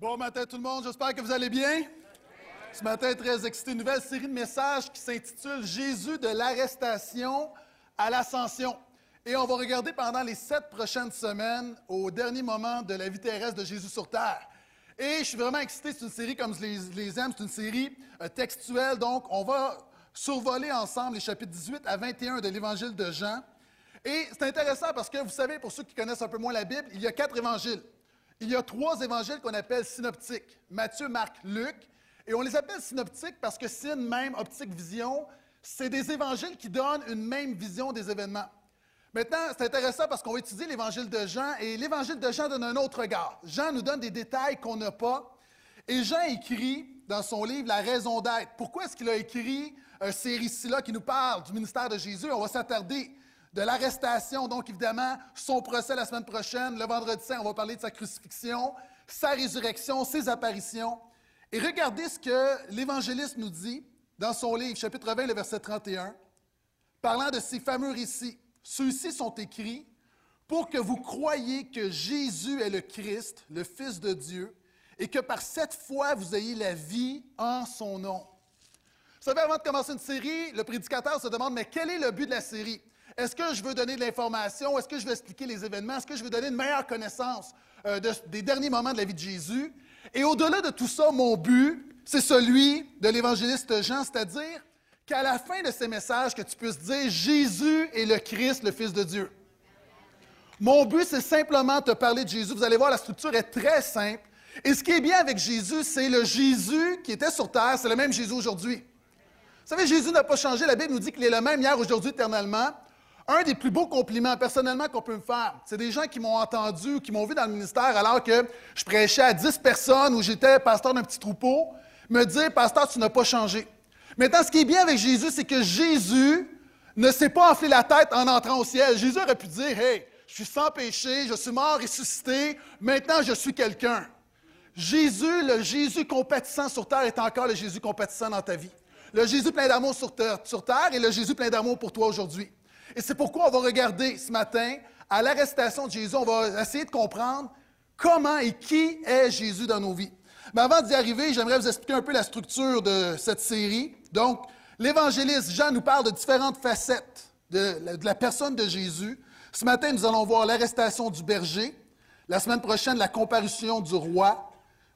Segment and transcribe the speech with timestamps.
[0.00, 1.82] Bon matin tout le monde, j'espère que vous allez bien.
[2.72, 7.50] Ce matin, très excité, nouvelle série de messages qui s'intitule Jésus de l'arrestation
[7.98, 8.74] à l'ascension.
[9.26, 13.18] Et on va regarder pendant les sept prochaines semaines au dernier moment de la vie
[13.18, 14.40] terrestre de Jésus sur terre.
[14.98, 17.50] Et je suis vraiment excité, c'est une série comme je les, les aime, c'est une
[17.50, 19.76] série euh, textuelle, donc on va
[20.14, 23.42] survoler ensemble les chapitres 18 à 21 de l'Évangile de Jean.
[24.02, 26.64] Et c'est intéressant parce que vous savez, pour ceux qui connaissent un peu moins la
[26.64, 27.82] Bible, il y a quatre évangiles.
[28.42, 31.76] Il y a trois évangiles qu'on appelle synoptiques Matthieu, Marc, Luc.
[32.26, 35.26] Et on les appelle synoptiques parce que syn, même, optique, vision,
[35.62, 38.48] c'est des évangiles qui donnent une même vision des événements.
[39.12, 42.64] Maintenant, c'est intéressant parce qu'on va étudier l'évangile de Jean et l'évangile de Jean donne
[42.64, 43.38] un autre regard.
[43.44, 45.36] Jean nous donne des détails qu'on n'a pas.
[45.86, 48.52] Et Jean écrit dans son livre La raison d'être.
[48.56, 52.30] Pourquoi est-ce qu'il a écrit euh, ces récits-là qui nous parlent du ministère de Jésus?
[52.30, 53.10] On va s'attarder
[53.52, 56.78] de l'arrestation, donc évidemment, son procès la semaine prochaine.
[56.78, 58.74] Le vendredi saint, on va parler de sa crucifixion,
[59.06, 61.00] sa résurrection, ses apparitions.
[61.50, 63.84] Et regardez ce que l'évangéliste nous dit
[64.18, 66.14] dans son livre, chapitre 20, le verset 31,
[67.02, 68.38] parlant de ces fameux récits.
[68.62, 69.86] Ceux-ci sont écrits
[70.46, 74.54] pour que vous croyiez que Jésus est le Christ, le Fils de Dieu,
[74.98, 78.26] et que par cette foi, vous ayez la vie en son nom.
[79.20, 82.10] Vous savez, avant de commencer une série, le prédicateur se demande, mais quel est le
[82.10, 82.80] but de la série?
[83.20, 84.78] Est-ce que je veux donner de l'information?
[84.78, 85.98] Est-ce que je veux expliquer les événements?
[85.98, 87.50] Est-ce que je veux donner une meilleure connaissance
[87.84, 89.74] euh, des derniers moments de la vie de Jésus?
[90.14, 94.64] Et au-delà de tout ça, mon but, c'est celui de l'évangéliste Jean, c'est-à-dire
[95.04, 98.72] qu'à la fin de ces messages, que tu puisses dire Jésus est le Christ, le
[98.72, 99.30] Fils de Dieu.
[100.58, 102.54] Mon but, c'est simplement de te parler de Jésus.
[102.54, 104.24] Vous allez voir, la structure est très simple.
[104.64, 107.88] Et ce qui est bien avec Jésus, c'est le Jésus qui était sur terre, c'est
[107.88, 108.76] le même Jésus aujourd'hui.
[108.76, 110.64] Vous savez, Jésus n'a pas changé.
[110.64, 112.70] La Bible nous dit qu'il est le même hier, aujourd'hui, éternellement.
[113.32, 116.34] Un des plus beaux compliments personnellement qu'on peut me faire, c'est des gens qui m'ont
[116.34, 120.20] entendu qui m'ont vu dans le ministère alors que je prêchais à 10 personnes ou
[120.20, 121.68] j'étais pasteur d'un petit troupeau,
[122.08, 123.68] me dire Pasteur, tu n'as pas changé.
[124.16, 126.50] Maintenant, ce qui est bien avec Jésus, c'est que Jésus
[126.96, 128.98] ne s'est pas enflé la tête en entrant au ciel.
[128.98, 133.32] Jésus aurait pu dire Hey, je suis sans péché, je suis mort, ressuscité, maintenant je
[133.32, 134.08] suis quelqu'un.
[134.74, 138.72] Jésus, le Jésus compétissant sur terre, est encore le Jésus compétissant dans ta vie.
[139.12, 142.50] Le Jésus plein d'amour sur sur terre et le Jésus plein d'amour pour toi aujourd'hui.
[142.96, 144.76] Et c'est pourquoi on va regarder ce matin
[145.08, 146.14] à l'arrestation de Jésus.
[146.16, 147.52] On va essayer de comprendre
[147.96, 150.12] comment et qui est Jésus dans nos vies.
[150.54, 153.94] Mais avant d'y arriver, j'aimerais vous expliquer un peu la structure de cette série.
[154.12, 154.42] Donc,
[154.78, 159.20] l'évangéliste Jean nous parle de différentes facettes de la personne de Jésus.
[159.52, 161.76] Ce matin, nous allons voir l'arrestation du berger.
[162.28, 164.50] La semaine prochaine, la comparution du roi.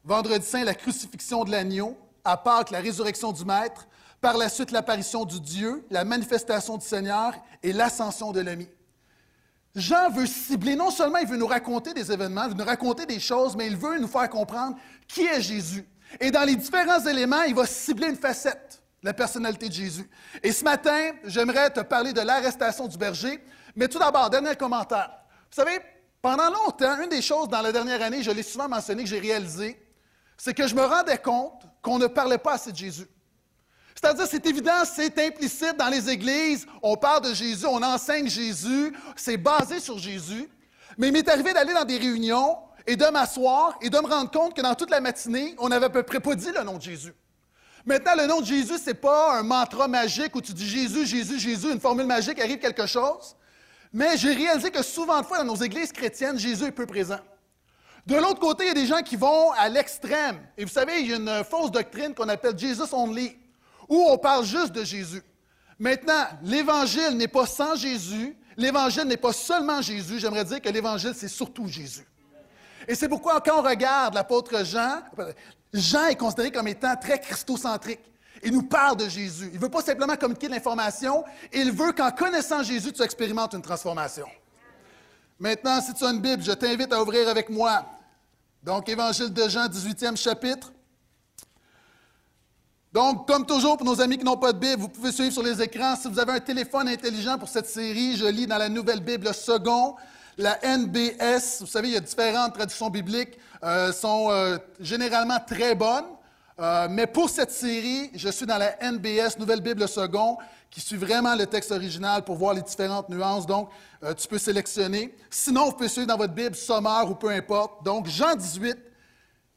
[0.04, 1.96] Vendredi saint, la crucifixion de l'agneau.
[2.24, 3.86] À Pâques, la résurrection du Maître.
[4.24, 8.66] Par la suite, l'apparition du Dieu, la manifestation du Seigneur et l'ascension de l'ami.
[9.74, 13.04] Jean veut cibler, non seulement il veut nous raconter des événements, il veut nous raconter
[13.04, 15.86] des choses, mais il veut nous faire comprendre qui est Jésus.
[16.20, 20.08] Et dans les différents éléments, il va cibler une facette la personnalité de Jésus.
[20.42, 23.44] Et ce matin, j'aimerais te parler de l'arrestation du berger.
[23.76, 25.10] Mais tout d'abord, dernier commentaire.
[25.50, 25.80] Vous savez,
[26.22, 29.20] pendant longtemps, une des choses dans la dernière année, je l'ai souvent mentionné, que j'ai
[29.20, 29.78] réalisé,
[30.38, 33.06] c'est que je me rendais compte qu'on ne parlait pas assez de Jésus.
[34.04, 36.66] C'est-à-dire, c'est évident, c'est implicite dans les églises.
[36.82, 40.46] On parle de Jésus, on enseigne Jésus, c'est basé sur Jésus.
[40.98, 44.30] Mais il m'est arrivé d'aller dans des réunions et de m'asseoir et de me rendre
[44.30, 46.76] compte que dans toute la matinée, on n'avait à peu près pas dit le nom
[46.76, 47.14] de Jésus.
[47.86, 51.06] Maintenant, le nom de Jésus, ce n'est pas un mantra magique où tu dis Jésus,
[51.06, 53.34] Jésus, Jésus, une formule magique, arrive quelque chose.
[53.90, 57.20] Mais j'ai réalisé que souvent de fois dans nos églises chrétiennes, Jésus est peu présent.
[58.06, 60.46] De l'autre côté, il y a des gens qui vont à l'extrême.
[60.58, 63.38] Et vous savez, il y a une fausse doctrine qu'on appelle Jesus only
[63.94, 65.22] où on parle juste de Jésus.
[65.78, 71.12] Maintenant, l'Évangile n'est pas sans Jésus, l'Évangile n'est pas seulement Jésus, j'aimerais dire que l'Évangile,
[71.14, 72.06] c'est surtout Jésus.
[72.88, 75.02] Et c'est pourquoi quand on regarde l'apôtre Jean,
[75.72, 78.00] Jean est considéré comme étant très christocentrique.
[78.42, 79.48] Il nous parle de Jésus.
[79.52, 83.62] Il ne veut pas simplement communiquer l'information, il veut qu'en connaissant Jésus, tu expérimentes une
[83.62, 84.26] transformation.
[85.38, 87.86] Maintenant, si tu as une Bible, je t'invite à ouvrir avec moi.
[88.62, 90.73] Donc, Évangile de Jean, 18e chapitre.
[92.94, 95.42] Donc, comme toujours, pour nos amis qui n'ont pas de Bible, vous pouvez suivre sur
[95.42, 95.96] les écrans.
[95.96, 99.26] Si vous avez un téléphone intelligent pour cette série, je lis dans la Nouvelle Bible
[99.26, 99.96] le second,
[100.38, 101.62] la NBS.
[101.62, 106.04] Vous savez, il y a différentes traductions bibliques, euh, sont euh, généralement très bonnes.
[106.60, 110.38] Euh, mais pour cette série, je suis dans la NBS, Nouvelle Bible le second,
[110.70, 113.44] qui suit vraiment le texte original pour voir les différentes nuances.
[113.44, 113.70] Donc,
[114.16, 115.16] tu peux sélectionner.
[115.30, 117.84] Sinon, vous pouvez suivre dans votre Bible sommaire ou peu importe.
[117.84, 118.76] Donc, Jean 18,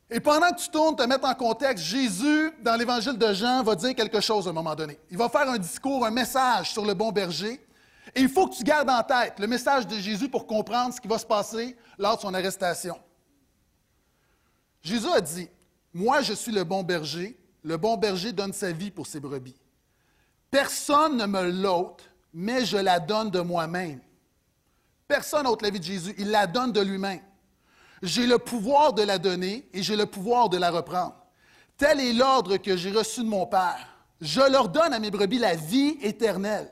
[0.09, 3.75] et pendant que tu tournes, te mettre en contexte, Jésus, dans l'évangile de Jean, va
[3.75, 4.97] dire quelque chose à un moment donné.
[5.11, 7.61] Il va faire un discours, un message sur le bon berger.
[8.15, 11.01] Et il faut que tu gardes en tête le message de Jésus pour comprendre ce
[11.01, 12.97] qui va se passer lors de son arrestation.
[14.81, 15.49] Jésus a dit,
[15.93, 19.59] Moi je suis le bon berger, le bon berger donne sa vie pour ses brebis.
[20.49, 23.99] Personne ne me l'ôte, mais je la donne de moi-même.
[25.05, 27.19] Personne n'ôte la vie de Jésus, il la donne de lui-même.
[28.01, 31.15] J'ai le pouvoir de la donner et j'ai le pouvoir de la reprendre.
[31.77, 33.87] Tel est l'ordre que j'ai reçu de mon Père.
[34.21, 36.71] Je leur donne à mes brebis la vie éternelle.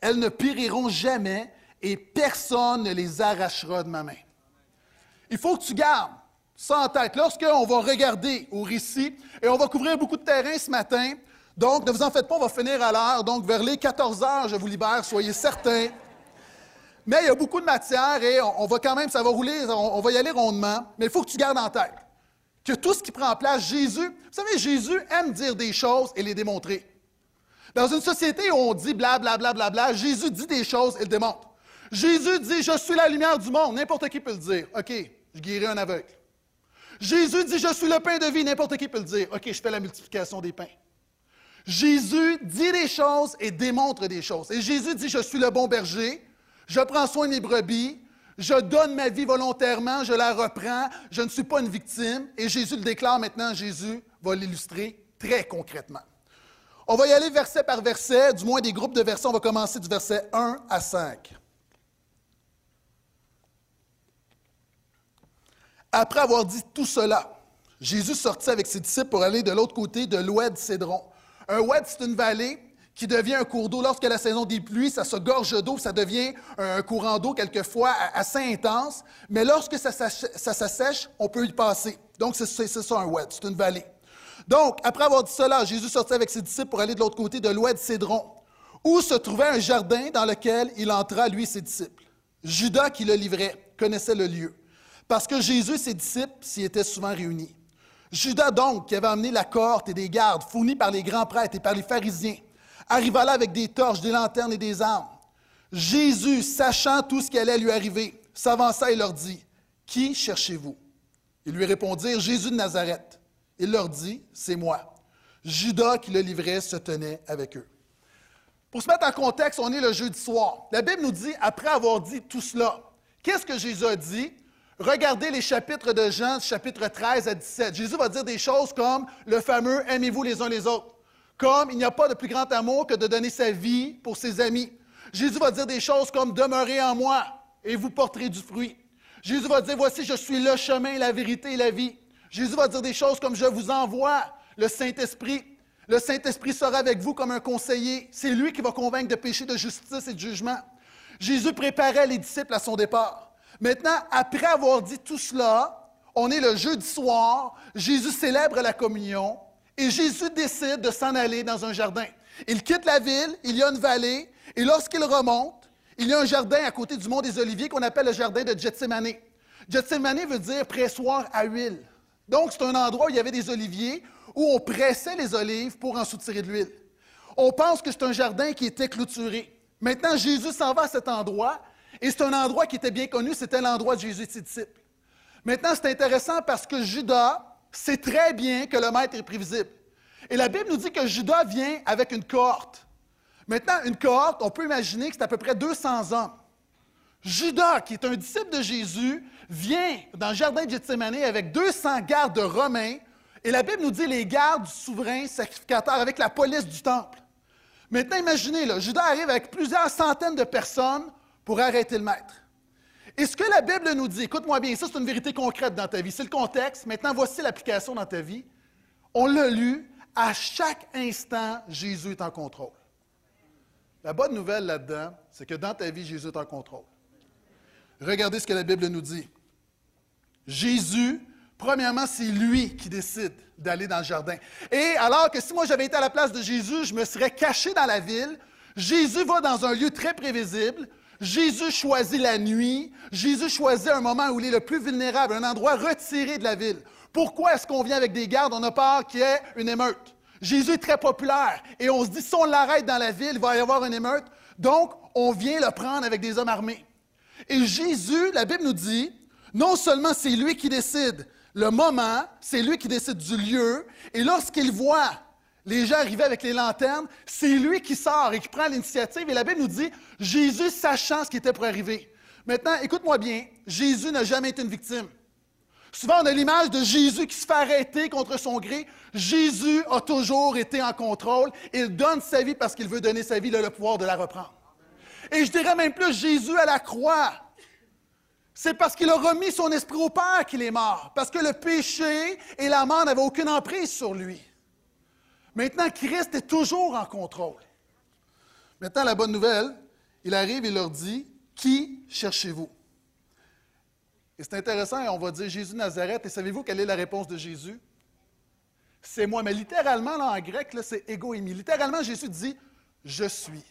[0.00, 1.52] Elles ne périront jamais
[1.82, 4.12] et personne ne les arrachera de ma main.
[5.30, 6.12] Il faut que tu gardes
[6.54, 7.16] ça en tête.
[7.16, 11.12] Lorsqu'on va regarder au récit, et on va couvrir beaucoup de terrain ce matin,
[11.56, 13.24] donc ne vous en faites pas, on va finir à l'heure.
[13.24, 15.88] Donc vers les 14 heures, je vous libère, soyez certains.
[17.06, 19.64] Mais il y a beaucoup de matière et on, va quand même, ça va rouler,
[19.68, 21.94] on, va y aller rondement, mais il faut que tu gardes en tête
[22.64, 26.22] que tout ce qui prend place, Jésus, vous savez, Jésus aime dire des choses et
[26.24, 26.84] les démontrer.
[27.76, 31.00] Dans une société où on dit blablabla, bla, bla, bla, Jésus dit des choses et
[31.00, 31.48] le démontre.
[31.92, 33.76] Jésus dit Je suis la lumière du monde.
[33.76, 34.66] N'importe qui peut le dire.
[34.76, 34.92] OK,
[35.34, 36.08] je guéris un aveugle.
[37.00, 38.44] Jésus dit Je suis le pain de vie.
[38.44, 39.28] N'importe qui peut le dire.
[39.32, 40.66] OK, je fais la multiplication des pains.
[41.66, 44.50] Jésus dit des choses et démontre des choses.
[44.50, 46.26] Et Jésus dit Je suis le bon berger.
[46.66, 48.00] Je prends soin de mes brebis.
[48.38, 52.28] Je donne ma vie volontairement, je la reprends, je ne suis pas une victime.
[52.36, 56.02] Et Jésus le déclare maintenant, Jésus va l'illustrer très concrètement.
[56.86, 59.26] On va y aller verset par verset, du moins des groupes de versets.
[59.26, 61.34] On va commencer du verset 1 à 5.
[65.90, 67.32] Après avoir dit tout cela,
[67.80, 71.02] Jésus sortit avec ses disciples pour aller de l'autre côté de l'oued Cédron.
[71.48, 72.58] Un oued, c'est une vallée
[72.96, 73.82] qui devient un cours d'eau.
[73.82, 77.94] Lorsque la saison des pluies, ça se gorge d'eau, ça devient un courant d'eau quelquefois
[78.14, 79.04] assez intense.
[79.28, 81.98] Mais lorsque ça s'assèche, on peut y passer.
[82.18, 83.84] Donc, c'est ça un oued, c'est une vallée.
[84.48, 87.38] Donc, après avoir dit cela, Jésus sortit avec ses disciples pour aller de l'autre côté
[87.38, 88.24] de l'oued Cédron,
[88.82, 92.04] où se trouvait un jardin dans lequel il entra, lui et ses disciples.
[92.42, 94.54] Judas, qui le livrait, connaissait le lieu,
[95.06, 97.54] parce que Jésus et ses disciples s'y étaient souvent réunis.
[98.12, 101.56] Judas donc, qui avait amené la cohorte et des gardes fournis par les grands prêtres
[101.56, 102.36] et par les pharisiens,
[102.88, 105.08] arriva là avec des torches, des lanternes et des armes.
[105.72, 109.44] Jésus, sachant tout ce qui allait lui arriver, s'avança et leur dit,
[109.84, 110.76] Qui cherchez-vous?
[111.44, 113.20] Ils lui répondirent, Jésus de Nazareth.
[113.58, 114.94] Il leur dit, C'est moi.
[115.44, 117.66] Judas qui le livrait se tenait avec eux.
[118.70, 120.66] Pour se mettre en contexte, on est le jeudi soir.
[120.72, 122.80] La Bible nous dit, après avoir dit tout cela,
[123.22, 124.32] qu'est-ce que Jésus a dit?
[124.78, 127.74] Regardez les chapitres de Jean, chapitre 13 à 17.
[127.74, 130.95] Jésus va dire des choses comme le fameux Aimez-vous les uns les autres.
[131.38, 134.16] Comme il n'y a pas de plus grand amour que de donner sa vie pour
[134.16, 134.72] ses amis.
[135.12, 137.24] Jésus va dire des choses comme Demeurez en moi
[137.64, 138.76] et vous porterez du fruit.
[139.22, 141.96] Jésus va dire Voici, je suis le chemin, la vérité et la vie.
[142.30, 144.24] Jésus va dire des choses comme Je vous envoie
[144.56, 145.44] le Saint-Esprit.
[145.88, 148.08] Le Saint-Esprit sera avec vous comme un conseiller.
[148.10, 150.58] C'est lui qui va convaincre de péché, de justice et de jugement.
[151.20, 153.32] Jésus préparait les disciples à son départ.
[153.60, 159.38] Maintenant, après avoir dit tout cela, on est le jeudi soir, Jésus célèbre la communion
[159.76, 162.06] et Jésus décide de s'en aller dans un jardin.
[162.46, 165.68] Il quitte la ville, il y a une vallée, et lorsqu'il remonte,
[165.98, 168.44] il y a un jardin à côté du mont des Oliviers qu'on appelle le jardin
[168.44, 169.14] de Gethsemane.
[169.68, 171.82] Gethsemane veut dire pressoir à huile.
[172.28, 174.02] Donc, c'est un endroit où il y avait des oliviers,
[174.34, 176.70] où on pressait les olives pour en soutirer de l'huile.
[177.36, 179.52] On pense que c'est un jardin qui était clôturé.
[179.80, 181.62] Maintenant, Jésus s'en va à cet endroit,
[182.00, 184.80] et c'est un endroit qui était bien connu, c'était l'endroit de Jésus et ses disciples.
[185.44, 189.68] Maintenant, c'est intéressant parce que Judas sait très bien que le maître est prévisible.
[190.28, 192.86] Et la Bible nous dit que Judas vient avec une cohorte.
[193.46, 196.32] Maintenant, une cohorte, on peut imaginer que c'est à peu près 200 hommes.
[197.22, 202.00] Judas, qui est un disciple de Jésus, vient dans le jardin de Gethsemane avec 200
[202.00, 202.96] gardes romains.
[203.44, 207.18] Et la Bible nous dit les gardes du souverain sacrificateur avec la police du temple.
[207.90, 211.04] Maintenant, imaginez, là, Judas arrive avec plusieurs centaines de personnes
[211.44, 212.34] pour arrêter le maître.
[213.16, 215.88] Et ce que la Bible nous dit, écoute-moi bien, ça c'est une vérité concrète dans
[215.88, 218.44] ta vie, c'est le contexte, maintenant voici l'application dans ta vie.
[219.14, 222.72] On l'a lu, à chaque instant, Jésus est en contrôle.
[224.04, 226.84] La bonne nouvelle là-dedans, c'est que dans ta vie, Jésus est en contrôle.
[228.00, 229.28] Regardez ce que la Bible nous dit.
[230.46, 231.20] Jésus,
[231.56, 234.36] premièrement, c'est lui qui décide d'aller dans le jardin.
[234.70, 237.30] Et alors que si moi j'avais été à la place de Jésus, je me serais
[237.30, 238.38] caché dans la ville,
[238.76, 240.86] Jésus va dans un lieu très prévisible,
[241.20, 242.92] Jésus choisit la nuit.
[243.12, 246.54] Jésus choisit un moment où il est le plus vulnérable, un endroit retiré de la
[246.54, 246.78] ville.
[247.12, 248.52] Pourquoi est-ce qu'on vient avec des gardes?
[248.52, 250.14] On a peur qu'il y ait une émeute.
[250.42, 253.38] Jésus est très populaire et on se dit, si on l'arrête dans la ville, il
[253.38, 254.24] va y avoir une émeute.
[254.58, 256.84] Donc, on vient le prendre avec des hommes armés.
[257.48, 259.10] Et Jésus, la Bible nous dit,
[259.54, 264.22] non seulement c'est lui qui décide le moment, c'est lui qui décide du lieu, et
[264.22, 265.10] lorsqu'il voit
[265.66, 269.28] les gens arrivaient avec les lanternes, c'est lui qui sort et qui prend l'initiative.
[269.28, 272.10] Et la Bible nous dit, Jésus sachant ce qui était pour arriver.
[272.46, 275.08] Maintenant, écoute-moi bien, Jésus n'a jamais été une victime.
[275.90, 278.86] Souvent, on a l'image de Jésus qui se fait arrêter contre son gré.
[279.12, 281.50] Jésus a toujours été en contrôle.
[281.72, 284.04] Il donne sa vie parce qu'il veut donner sa vie, il a le pouvoir de
[284.04, 284.54] la reprendre.
[285.32, 287.32] Et je dirais même plus, Jésus à la croix,
[288.54, 291.10] c'est parce qu'il a remis son esprit au Père qu'il est mort.
[291.14, 294.40] Parce que le péché et la mort n'avaient aucune emprise sur lui.
[295.56, 297.62] Maintenant, Christ est toujours en contrôle.
[298.78, 299.74] Maintenant, la bonne nouvelle,
[300.22, 302.68] il arrive et leur dit, Qui cherchez-vous?
[304.38, 306.26] Et c'est intéressant, on va dire Jésus Nazareth.
[306.26, 307.80] Et savez-vous quelle est la réponse de Jésus?
[309.00, 309.42] C'est moi.
[309.42, 311.54] Mais littéralement, là, en grec, c'est égoïmie.
[311.54, 312.54] Littéralement, Jésus dit
[313.02, 313.64] Je suis.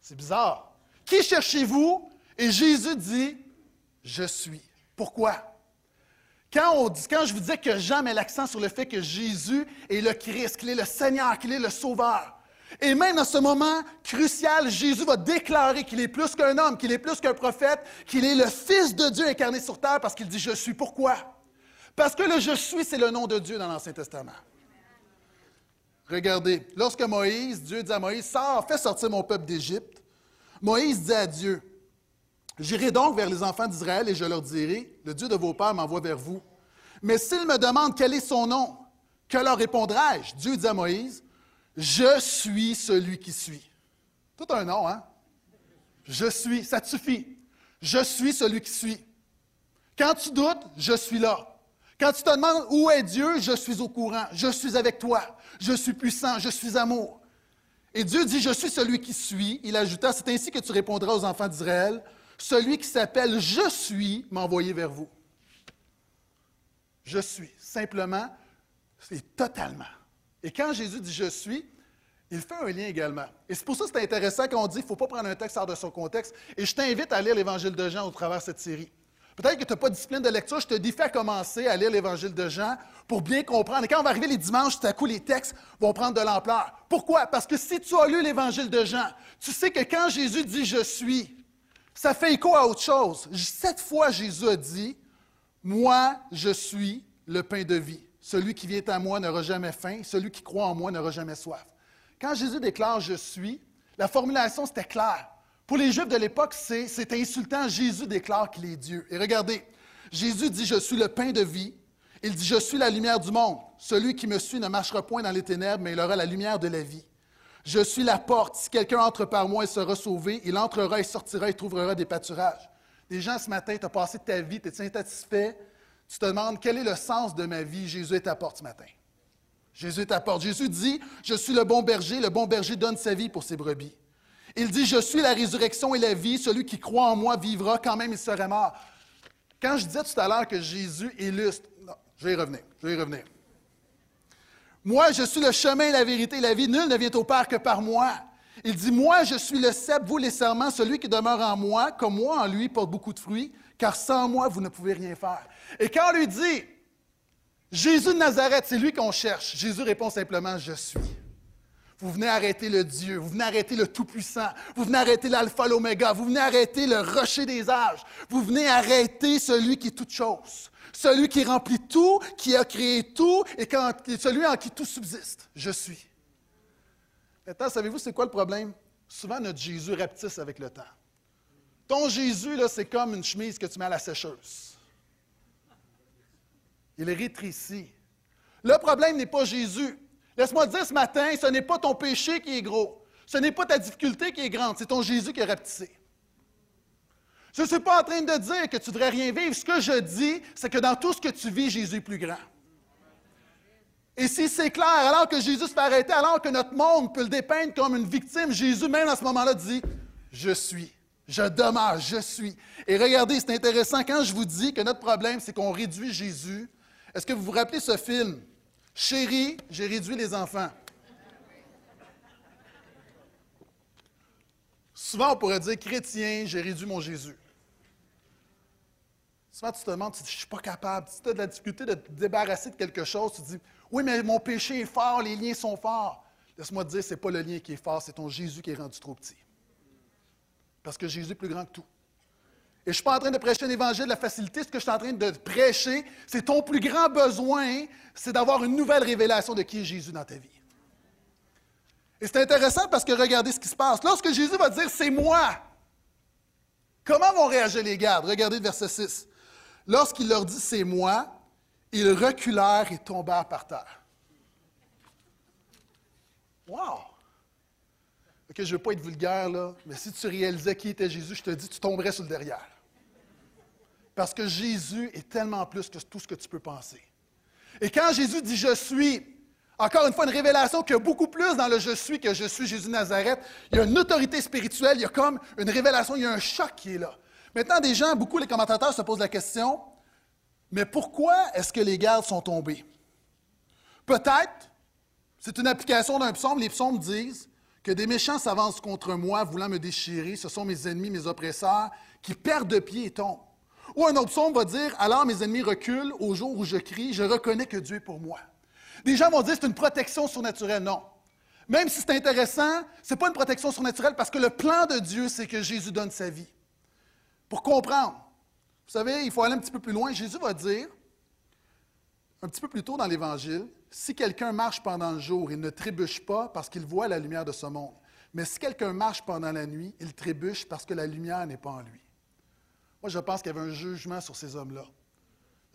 [0.00, 0.72] C'est bizarre.
[1.04, 2.10] Qui cherchez-vous?
[2.36, 3.36] Et Jésus dit
[4.02, 4.62] Je suis.
[4.96, 5.47] Pourquoi?
[6.52, 6.94] Quand,
[7.26, 10.56] je vous disais que Jean met l'accent sur le fait que Jésus est le Christ,
[10.56, 12.38] qu'il est le Seigneur, qu'il est le Sauveur,
[12.80, 16.92] et même dans ce moment crucial, Jésus va déclarer qu'il est plus qu'un homme, qu'il
[16.92, 20.28] est plus qu'un prophète, qu'il est le Fils de Dieu incarné sur terre parce qu'il
[20.28, 20.74] dit Je suis.
[20.74, 21.16] Pourquoi?
[21.96, 24.32] Parce que le Je suis, c'est le nom de Dieu dans l'Ancien Testament.
[26.08, 30.02] Regardez, lorsque Moïse, Dieu dit à Moïse, Sors, fais sortir mon peuple d'Égypte,
[30.60, 31.62] Moïse dit à Dieu,
[32.58, 35.74] J'irai donc vers les enfants d'Israël et je leur dirai, Le Dieu de vos pères
[35.74, 36.42] m'envoie vers vous.
[37.02, 38.76] Mais s'ils me demandent quel est son nom,
[39.28, 40.34] que leur répondrai-je?
[40.34, 41.22] Dieu dit à Moïse,
[41.76, 43.70] je suis celui qui suis.
[44.36, 45.02] Tout un nom, hein?
[46.04, 47.38] Je suis, ça te suffit.
[47.80, 48.98] Je suis celui qui suis.
[49.96, 51.46] Quand tu doutes, je suis là.
[52.00, 54.24] Quand tu te demandes où est Dieu, je suis au courant.
[54.32, 55.36] Je suis avec toi.
[55.60, 56.38] Je suis puissant.
[56.38, 57.20] Je suis amour.
[57.92, 59.60] Et Dieu dit, je suis celui qui suis.
[59.62, 62.02] Il ajouta, c'est ainsi que tu répondras aux enfants d'Israël.
[62.38, 65.08] Celui qui s'appelle Je suis m'a envoyé vers vous.
[67.04, 67.50] Je suis.
[67.58, 68.28] Simplement,
[68.98, 69.84] c'est totalement.
[70.42, 71.64] Et quand Jésus dit je suis,
[72.30, 73.24] il fait un lien également.
[73.48, 75.28] Et c'est pour ça que c'est intéressant quand on dit qu'il ne faut pas prendre
[75.28, 76.34] un texte hors de son contexte.
[76.56, 78.90] Et je t'invite à lire l'Évangile de Jean au travers de cette série.
[79.34, 81.76] Peut-être que tu n'as pas de discipline de lecture, je te dis fais commencer à
[81.76, 82.76] lire l'Évangile de Jean
[83.06, 83.84] pour bien comprendre.
[83.84, 86.20] Et quand on va arriver les dimanches, tout à coup, les textes vont prendre de
[86.20, 86.74] l'ampleur.
[86.88, 87.26] Pourquoi?
[87.28, 89.08] Parce que si tu as lu l'Évangile de Jean,
[89.40, 91.37] tu sais que quand Jésus dit Je suis,
[92.00, 93.28] ça fait écho à autre chose.
[93.34, 94.96] Cette fois, Jésus a dit
[95.64, 98.00] Moi, je suis le pain de vie.
[98.20, 101.34] Celui qui vient à moi n'aura jamais faim, celui qui croit en moi n'aura jamais
[101.34, 101.66] soif.
[102.20, 103.60] Quand Jésus déclare Je suis,
[103.96, 105.28] la formulation c'était clair.
[105.66, 107.68] Pour les Juifs de l'époque, c'est insultant.
[107.68, 109.04] Jésus déclare qu'il est Dieu.
[109.10, 109.66] Et regardez,
[110.12, 111.74] Jésus dit Je suis le pain de vie.
[112.22, 113.58] Il dit Je suis la lumière du monde.
[113.76, 116.60] Celui qui me suit ne marchera point dans les ténèbres, mais il aura la lumière
[116.60, 117.04] de la vie.
[117.68, 118.56] Je suis la porte.
[118.56, 120.40] Si quelqu'un entre par moi, il sera sauvé.
[120.46, 122.66] Il entrera et sortira et trouvera des pâturages.
[123.10, 125.54] Des gens ce matin, tu as passé ta vie, tu es insatisfait,
[126.08, 127.86] tu te demandes quel est le sens de ma vie?
[127.86, 128.86] Jésus est à porte ce matin.
[129.74, 130.40] Jésus est à porte.
[130.40, 133.58] Jésus dit, je suis le bon berger, le bon berger donne sa vie pour ses
[133.58, 133.94] brebis.
[134.56, 137.76] Il dit, je suis la résurrection et la vie, celui qui croit en moi vivra
[137.76, 138.72] quand même il serait mort.
[139.60, 142.86] Quand je disais tout à l'heure que Jésus illustre, non, je vais y revenir, je
[142.86, 143.24] vais y revenir.
[144.84, 146.68] Moi, je suis le chemin, la vérité la vie.
[146.68, 148.14] Nul ne vient au Père que par moi.
[148.64, 151.92] Il dit, moi, je suis le cep, vous les serments, celui qui demeure en moi,
[151.92, 155.14] comme moi en lui, porte beaucoup de fruits, car sans moi, vous ne pouvez rien
[155.14, 155.46] faire.
[155.78, 156.64] Et quand on lui dit,
[157.70, 160.98] Jésus de Nazareth, c'est lui qu'on cherche, Jésus répond simplement, je suis.
[162.00, 166.12] Vous venez arrêter le Dieu, vous venez arrêter le Tout-Puissant, vous venez arrêter l'Alpha, l'Oméga,
[166.12, 170.70] vous venez arrêter le rocher des âges, vous venez arrêter celui qui est toute chose,
[170.98, 173.68] celui qui remplit tout, qui a créé tout et
[174.18, 175.48] celui en qui tout subsiste.
[175.54, 176.08] Je suis.
[177.46, 178.72] Maintenant, savez-vous, c'est quoi le problème?
[179.06, 180.82] Souvent, notre Jésus rapetisse avec le temps.
[181.86, 184.76] Ton Jésus, là, c'est comme une chemise que tu mets à la sécheuse.
[186.98, 187.92] Il rétrécit.
[188.64, 189.96] Le problème n'est pas Jésus.
[190.36, 193.04] Laisse-moi dire ce matin, ce n'est pas ton péché qui est gros.
[193.24, 195.90] Ce n'est pas ta difficulté qui est grande, c'est ton Jésus qui est rapetissé.
[197.52, 199.54] Je ne suis pas en train de dire que tu ne devrais rien vivre.
[199.54, 202.18] Ce que je dis, c'est que dans tout ce que tu vis, Jésus est plus
[202.18, 202.38] grand.
[204.16, 207.22] Et si c'est clair, alors que Jésus se fait arrêter, alors que notre monde peut
[207.22, 209.80] le dépeindre comme une victime, Jésus, même à ce moment-là, dit
[210.32, 210.92] Je suis.
[211.28, 212.56] Je demeure, je suis.
[212.86, 216.68] Et regardez, c'est intéressant quand je vous dis que notre problème, c'est qu'on réduit Jésus.
[217.14, 218.40] Est-ce que vous vous rappelez ce film?
[218.94, 220.70] Chérie, j'ai réduit les enfants.
[225.00, 227.36] Souvent, on pourrait dire chrétien, j'ai réduit mon Jésus.
[229.52, 231.06] Souvent, tu te demandes, tu dis, je ne suis pas capable.
[231.08, 233.58] Si tu as de la difficulté de te débarrasser de quelque chose, tu te dis,
[233.92, 236.24] oui, mais mon péché est fort, les liens sont forts.
[236.58, 238.72] Laisse-moi te dire, ce n'est pas le lien qui est fort, c'est ton Jésus qui
[238.72, 239.36] est rendu trop petit.
[240.82, 241.84] Parce que Jésus est plus grand que tout.
[242.84, 244.64] Et je ne suis pas en train de prêcher un évangile de la facilité.
[244.64, 247.84] Ce que je suis en train de prêcher, c'est ton plus grand besoin,
[248.16, 250.57] c'est d'avoir une nouvelle révélation de qui est Jésus dans ta vie.
[252.20, 254.02] Et c'est intéressant parce que regardez ce qui se passe.
[254.02, 255.56] Lorsque Jésus va dire c'est moi,
[257.04, 258.26] comment vont réagir les gardes?
[258.26, 259.28] Regardez le verset 6.
[259.86, 261.32] Lorsqu'il leur dit c'est moi,
[261.92, 264.02] ils reculèrent et tombèrent par terre.
[266.66, 267.00] Wow!
[268.50, 271.34] OK, je ne veux pas être vulgaire, là, mais si tu réalisais qui était Jésus,
[271.34, 272.66] je te dis, tu tomberais sur le derrière.
[274.14, 277.02] Parce que Jésus est tellement plus que tout ce que tu peux penser.
[277.80, 279.24] Et quand Jésus dit je suis,
[279.78, 282.34] encore une fois, une révélation qu'il y a beaucoup plus dans le je suis que
[282.34, 283.38] je suis Jésus Nazareth.
[283.70, 286.32] Il y a une autorité spirituelle, il y a comme une révélation, il y a
[286.32, 287.16] un choc qui est là.
[287.54, 289.80] Maintenant, des gens, beaucoup les commentateurs se posent la question,
[290.72, 292.84] mais pourquoi est-ce que les gardes sont tombés?
[294.04, 294.70] Peut-être,
[295.38, 297.48] c'est une application d'un psaume, les psaumes disent
[297.84, 301.90] que des méchants s'avancent contre moi, voulant me déchirer, ce sont mes ennemis, mes oppresseurs,
[302.20, 303.40] qui perdent de pied et tombent.
[303.94, 307.12] Ou un autre psaume va dire, alors mes ennemis reculent au jour où je crie,
[307.12, 308.40] je reconnais que Dieu est pour moi.
[309.04, 310.82] Des gens vont dire c'est une protection surnaturelle.
[310.82, 311.02] Non.
[311.68, 314.98] Même si c'est intéressant, ce n'est pas une protection surnaturelle parce que le plan de
[314.98, 316.48] Dieu, c'est que Jésus donne sa vie.
[317.48, 318.14] Pour comprendre,
[318.86, 320.12] vous savez, il faut aller un petit peu plus loin.
[320.12, 320.88] Jésus va dire,
[322.40, 325.70] un petit peu plus tôt dans l'Évangile, si quelqu'un marche pendant le jour, il ne
[325.70, 327.94] trébuche pas parce qu'il voit la lumière de ce monde.
[328.32, 331.70] Mais si quelqu'un marche pendant la nuit, il trébuche parce que la lumière n'est pas
[331.70, 332.00] en lui.
[333.02, 334.84] Moi, je pense qu'il y avait un jugement sur ces hommes-là.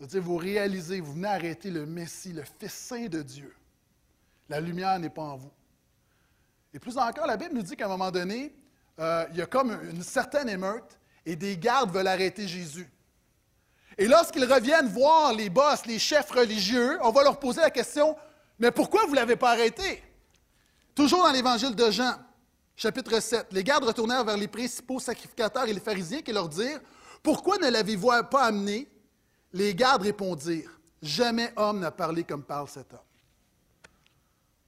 [0.04, 3.56] De dire, vous réalisez, vous venez arrêter le Messie, le Fils saint de Dieu.
[4.50, 5.50] La lumière n'est pas en vous.
[6.74, 8.54] Et plus encore, la Bible nous dit qu'à un moment donné,
[8.98, 12.86] euh, il y a comme une certaine émeute et des gardes veulent arrêter Jésus.
[13.96, 18.14] Et lorsqu'ils reviennent voir les boss, les chefs religieux, on va leur poser la question,
[18.58, 20.02] mais pourquoi vous ne l'avez pas arrêté?
[20.94, 22.12] Toujours dans l'évangile de Jean,
[22.76, 26.82] chapitre 7, les gardes retournèrent vers les principaux sacrificateurs et les pharisiens qui leur dirent,
[27.22, 28.90] pourquoi ne l'avez-vous pas amené?
[29.54, 32.98] Les gardes répondirent, jamais homme n'a parlé comme parle cet homme.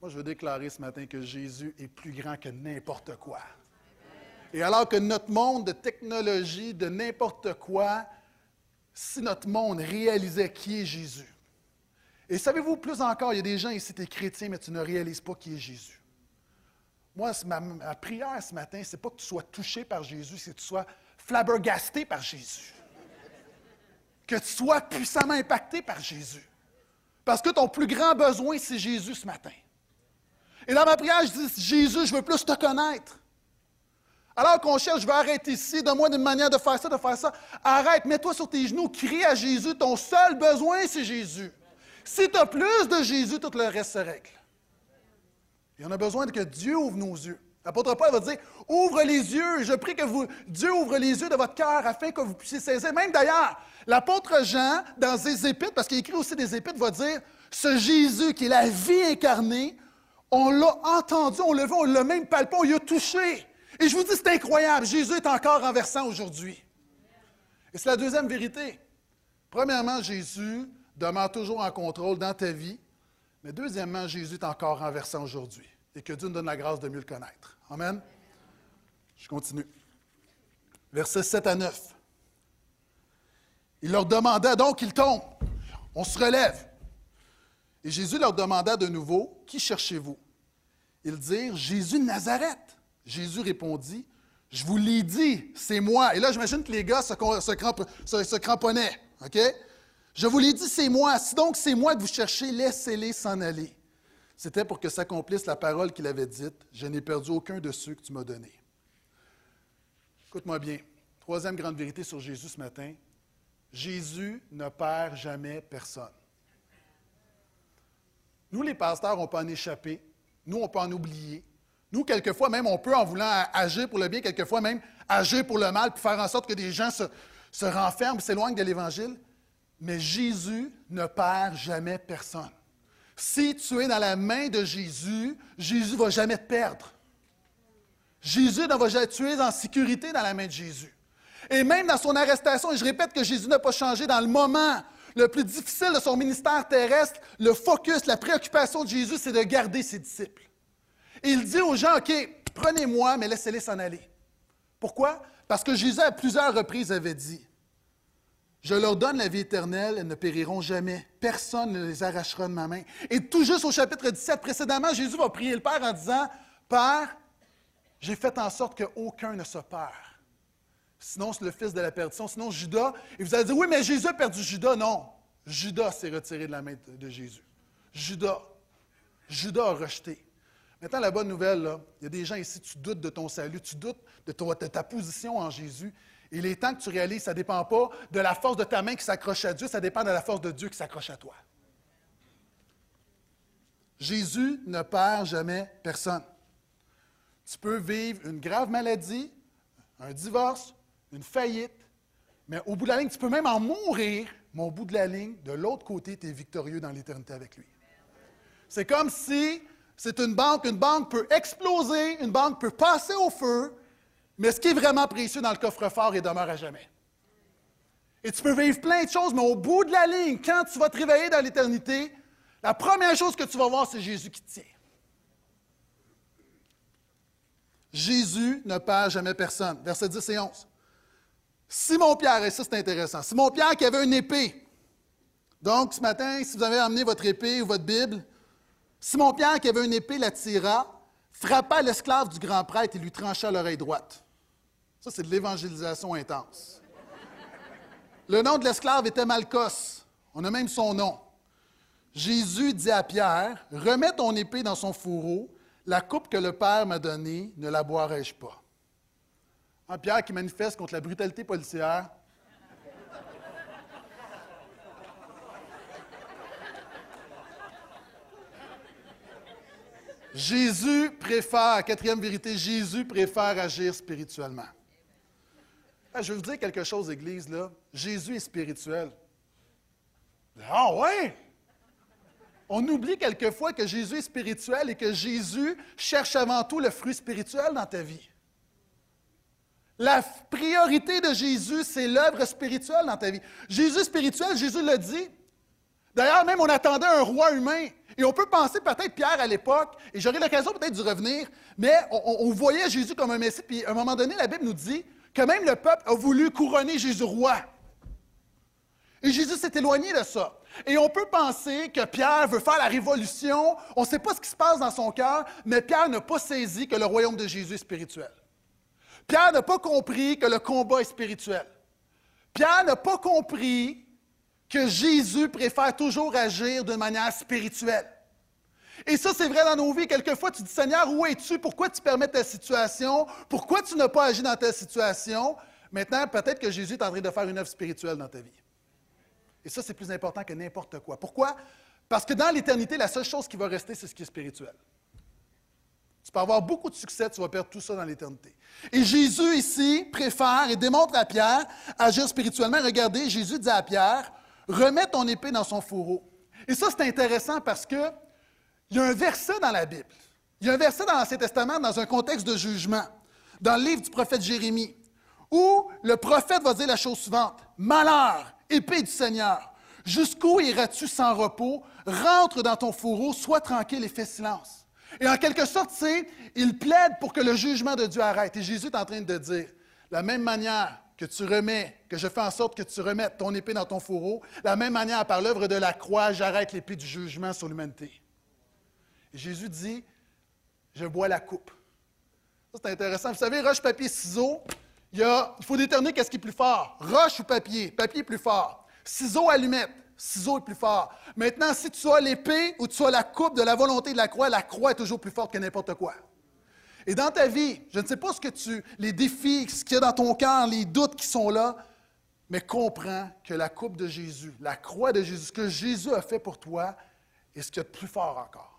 [0.01, 3.41] Moi, je veux déclarer ce matin que Jésus est plus grand que n'importe quoi.
[4.53, 8.07] Et alors que notre monde de technologie, de n'importe quoi,
[8.95, 11.35] si notre monde réalisait qui est Jésus.
[12.29, 14.71] Et savez-vous, plus encore, il y a des gens ici, tu es chrétien, mais tu
[14.71, 16.01] ne réalises pas qui est Jésus.
[17.17, 20.39] Moi, ma, ma prière ce matin, ce n'est pas que tu sois touché par Jésus,
[20.39, 20.87] c'est que tu sois
[21.19, 22.73] flabbergasté par Jésus.
[24.27, 26.47] Que tu sois puissamment impacté par Jésus.
[27.25, 29.51] Parce que ton plus grand besoin, c'est Jésus ce matin.
[30.67, 33.19] Et dans ma prière, je dis, Jésus, je veux plus te connaître.
[34.35, 37.17] Alors qu'on cherche, je vais arrêter ici, donne-moi une manière de faire ça, de faire
[37.17, 37.33] ça.
[37.65, 39.75] Arrête, mets-toi sur tes genoux, crie à Jésus.
[39.75, 41.51] Ton seul besoin, c'est Jésus.
[42.05, 44.31] Si tu as plus de Jésus, tout le reste se règle.
[45.79, 47.41] Et on a besoin que Dieu ouvre nos yeux.
[47.67, 48.37] L'apôtre Paul va dire
[48.69, 49.65] Ouvre les yeux.
[49.65, 50.05] Je prie que
[50.47, 52.93] Dieu ouvre les yeux de votre cœur afin que vous puissiez saisir.
[52.93, 57.21] Même d'ailleurs, l'apôtre Jean, dans ses épîtres, parce qu'il écrit aussi des épîtres, va dire
[57.51, 59.77] Ce Jésus qui est la vie incarnée,
[60.31, 63.45] on l'a entendu, on l'a vu, on l'a même palpé, on y a touché.
[63.81, 64.87] Et je vous dis, c'est incroyable.
[64.87, 66.63] Jésus est encore renversant aujourd'hui.
[67.75, 68.79] Et c'est la deuxième vérité.
[69.51, 72.79] Premièrement, Jésus demeure toujours en contrôle dans ta vie.
[73.43, 75.67] Mais deuxièmement, Jésus est encore renversant aujourd'hui.
[75.97, 77.59] Et que Dieu nous donne la grâce de mieux le connaître.
[77.71, 78.03] Amen.
[79.17, 79.67] Je continue.
[80.93, 81.95] Versets 7 à 9.
[83.81, 85.23] Il leur demanda donc, ils tombent.
[85.95, 86.69] On se relève.
[87.83, 90.19] Et Jésus leur demanda de nouveau, Qui cherchez-vous?
[91.03, 92.77] Ils dirent, Jésus de Nazareth.
[93.07, 94.05] Jésus répondit,
[94.51, 96.15] Je vous l'ai dit, c'est moi.
[96.15, 99.01] Et là, j'imagine que les gars se, se, cramponnaient.
[100.15, 101.19] Je vous l'ai dit, c'est moi.
[101.19, 103.76] Si donc c'est moi que vous cherchez, laissez-les s'en aller.
[104.37, 107.95] C'était pour que s'accomplisse la parole qu'il avait dite Je n'ai perdu aucun de ceux
[107.95, 108.53] que tu m'as donnés.
[110.27, 110.79] Écoute-moi bien.
[111.21, 112.95] Troisième grande vérité sur Jésus ce matin
[113.73, 116.13] Jésus ne perd jamais personne.
[118.53, 120.01] Nous, les pasteurs, on peut en échapper.
[120.47, 121.45] Nous, on peut en oublier.
[121.93, 125.59] Nous, quelquefois, même, on peut, en voulant agir pour le bien, quelquefois même agir pour
[125.59, 127.05] le mal, pour faire en sorte que des gens se,
[127.51, 129.19] se renferment, s'éloignent de l'Évangile.
[129.81, 132.51] Mais Jésus ne perd jamais personne.
[133.17, 136.93] Si tu es dans la main de Jésus, Jésus ne va jamais te perdre.
[138.21, 140.95] Jésus ne va jamais, tu es en sécurité dans la main de Jésus.
[141.49, 144.27] Et même dans son arrestation, et je répète que Jésus n'a pas changé dans le
[144.27, 144.83] moment
[145.15, 149.43] le plus difficile de son ministère terrestre, le focus, la préoccupation de Jésus, c'est de
[149.43, 150.43] garder ses disciples.
[151.23, 152.13] Et il dit aux gens, OK,
[152.53, 154.11] prenez-moi, mais laissez-les s'en aller.
[154.79, 155.23] Pourquoi?
[155.49, 157.46] Parce que Jésus, à plusieurs reprises, avait dit,
[158.67, 161.07] je leur donne la vie éternelle, elles ne périront jamais.
[161.21, 162.83] Personne ne les arrachera de ma main.
[163.09, 166.29] Et tout juste au chapitre 17, précédemment, Jésus va prier le Père en disant,
[166.69, 167.17] Père,
[168.01, 169.93] j'ai fait en sorte qu'aucun ne se perd.
[170.99, 172.27] Sinon, c'est le fils de la perdition.
[172.27, 172.93] Sinon, Judas.
[173.21, 174.75] Et vous allez dire, oui, mais Jésus a perdu Judas.
[174.75, 175.07] Non.
[175.47, 177.45] Judas s'est retiré de la main de Jésus.
[177.93, 178.43] Judas.
[179.29, 180.25] Judas a rejeté.
[180.83, 183.61] Maintenant, la bonne nouvelle, il y a des gens ici, tu doutes de ton salut,
[183.61, 185.95] tu doutes de, ta position en Jésus.
[186.33, 188.83] Il est temps que tu réalises, ça ne dépend pas de la force de ta
[188.83, 191.17] main qui s'accroche à Dieu, ça dépend de la force de Dieu qui s'accroche à
[191.17, 191.35] toi.
[193.99, 196.23] Jésus ne perd jamais personne.
[197.45, 199.33] Tu peux vivre une grave maladie,
[200.01, 200.75] un divorce,
[201.13, 201.87] une faillite,
[202.49, 204.95] mais au bout de la ligne, tu peux même en mourir, mais au bout de
[204.95, 207.67] la ligne, de l'autre côté, tu es victorieux dans l'éternité avec lui.
[208.69, 209.63] C'est comme si
[209.97, 213.75] c'est une banque, une banque peut exploser, une banque peut passer au feu,
[214.39, 216.89] mais ce qui est vraiment précieux dans le coffre-fort, il demeure à jamais.
[218.23, 220.79] Et tu peux vivre plein de choses, mais au bout de la ligne, quand tu
[220.79, 222.13] vas te réveiller dans l'éternité,
[222.63, 224.65] la première chose que tu vas voir, c'est Jésus qui tient.
[227.93, 229.79] Jésus ne perd jamais personne.
[229.83, 230.67] Verset 10 et 11.
[231.69, 234.67] Simon-Pierre, et ça c'est intéressant, Simon-Pierre qui avait une épée.
[235.61, 238.25] Donc ce matin, si vous avez amené votre épée ou votre Bible,
[239.01, 240.87] Simon-Pierre qui avait une épée la tira,
[241.33, 244.25] frappa l'esclave du grand prêtre et lui trancha l'oreille droite.
[245.07, 246.83] Ça, c'est de l'évangélisation intense.
[248.27, 250.03] Le nom de l'esclave était Malchus.
[250.35, 251.21] On a même son nom.
[252.13, 255.49] Jésus dit à Pierre, remets ton épée dans son fourreau,
[255.87, 258.61] la coupe que le Père m'a donnée, ne la boirai-je pas?
[259.89, 262.11] Un Pierre qui manifeste contre la brutalité policière.
[270.35, 274.67] Jésus préfère, quatrième vérité, Jésus préfère agir spirituellement.
[276.19, 277.71] Ah, je vais vous dire quelque chose, Église, là.
[277.93, 279.11] Jésus est spirituel.
[280.67, 281.37] Ah ouais!
[282.71, 287.13] On oublie quelquefois que Jésus est spirituel et que Jésus cherche avant tout le fruit
[287.13, 288.31] spirituel dans ta vie.
[289.99, 293.43] La priorité de Jésus, c'est l'œuvre spirituelle dans ta vie.
[293.69, 295.29] Jésus spirituel, Jésus l'a dit.
[296.15, 297.89] D'ailleurs, même on attendait un roi humain.
[298.17, 301.95] Et on peut penser peut-être Pierre à l'époque, et j'aurai l'occasion peut-être d'y revenir, mais
[302.11, 303.61] on, voyait Jésus comme un Messie.
[303.61, 305.05] Puis à un moment donné, la Bible nous dit
[305.37, 307.59] que même le peuple a voulu couronner Jésus roi.
[309.23, 310.59] Et Jésus s'est éloigné de ça.
[310.87, 313.77] Et on peut penser que Pierre veut faire la révolution.
[313.97, 316.39] On ne sait pas ce qui se passe dans son cœur, mais Pierre n'a pas
[316.39, 318.31] saisi que le royaume de Jésus est spirituel.
[319.29, 321.67] Pierre n'a pas compris que le combat est spirituel.
[322.55, 324.07] Pierre n'a pas compris
[324.71, 328.09] que Jésus préfère toujours agir de manière spirituelle.
[329.05, 330.07] Et ça, c'est vrai dans nos vies.
[330.07, 331.59] Quelquefois, tu dis, Seigneur, où es-tu?
[331.59, 333.27] Pourquoi tu permets ta situation?
[333.49, 335.57] Pourquoi tu n'as pas agi dans ta situation?
[335.93, 338.63] Maintenant, peut-être que Jésus est en train de faire une œuvre spirituelle dans ta vie.
[339.65, 341.19] Et ça, c'est plus important que n'importe quoi.
[341.19, 341.57] Pourquoi?
[342.09, 344.75] Parce que dans l'éternité, la seule chose qui va rester, c'est ce qui est spirituel.
[346.25, 348.55] Tu peux avoir beaucoup de succès, tu vas perdre tout ça dans l'éternité.
[348.91, 351.65] Et Jésus ici préfère et démontre à Pierre
[351.99, 352.79] agir spirituellement.
[352.83, 354.33] Regardez, Jésus dit à Pierre,
[354.67, 356.29] remets ton épée dans son fourreau.
[356.67, 358.11] Et ça, c'est intéressant parce que
[358.91, 360.05] il y a un verset dans la Bible.
[360.61, 363.05] Il y a un verset dans l'Ancien Testament dans un contexte de jugement,
[363.61, 364.95] dans le livre du prophète Jérémie,
[365.51, 369.73] où le prophète va dire la chose suivante Malheur Épée du Seigneur,
[370.05, 371.83] jusqu'où iras-tu sans repos?
[372.07, 374.87] Rentre dans ton fourreau, sois tranquille et fais silence.
[375.21, 378.57] Et en quelque sorte, c'est, il plaide pour que le jugement de Dieu arrête.
[378.57, 379.67] Et Jésus est en train de dire,
[380.11, 383.55] la même manière que tu remets, que je fais en sorte que tu remettes ton
[383.55, 387.07] épée dans ton fourreau, la même manière, par l'œuvre de la croix, j'arrête l'épée du
[387.07, 388.11] jugement sur l'humanité.
[389.37, 390.05] Jésus dit,
[390.95, 391.71] je bois la coupe.
[392.73, 393.33] Ça, c'est intéressant.
[393.33, 394.63] Vous savez, roche, papier, ciseaux,
[395.13, 395.25] il,
[395.63, 396.97] faut déterminer qu'est-ce qui est plus fort.
[397.01, 397.91] Roche ou papier?
[397.91, 398.87] Papier est plus fort.
[399.05, 399.91] Ciseaux, allumette.
[400.17, 401.13] Ciseaux est plus fort.
[401.37, 404.29] Maintenant, si tu as l'épée ou tu as la coupe de la volonté de la
[404.29, 406.15] croix, la croix est toujours plus forte que n'importe quoi.
[407.07, 409.95] Et dans ta vie, je ne sais pas ce que tu, les défis, ce qu'il
[409.95, 411.77] y a dans ton cœur, les doutes qui sont là,
[412.49, 416.23] mais comprends que la coupe de Jésus, la croix de Jésus, ce que Jésus a
[416.23, 416.97] fait pour toi,
[417.55, 418.76] est ce qu'il y a de plus fort encore.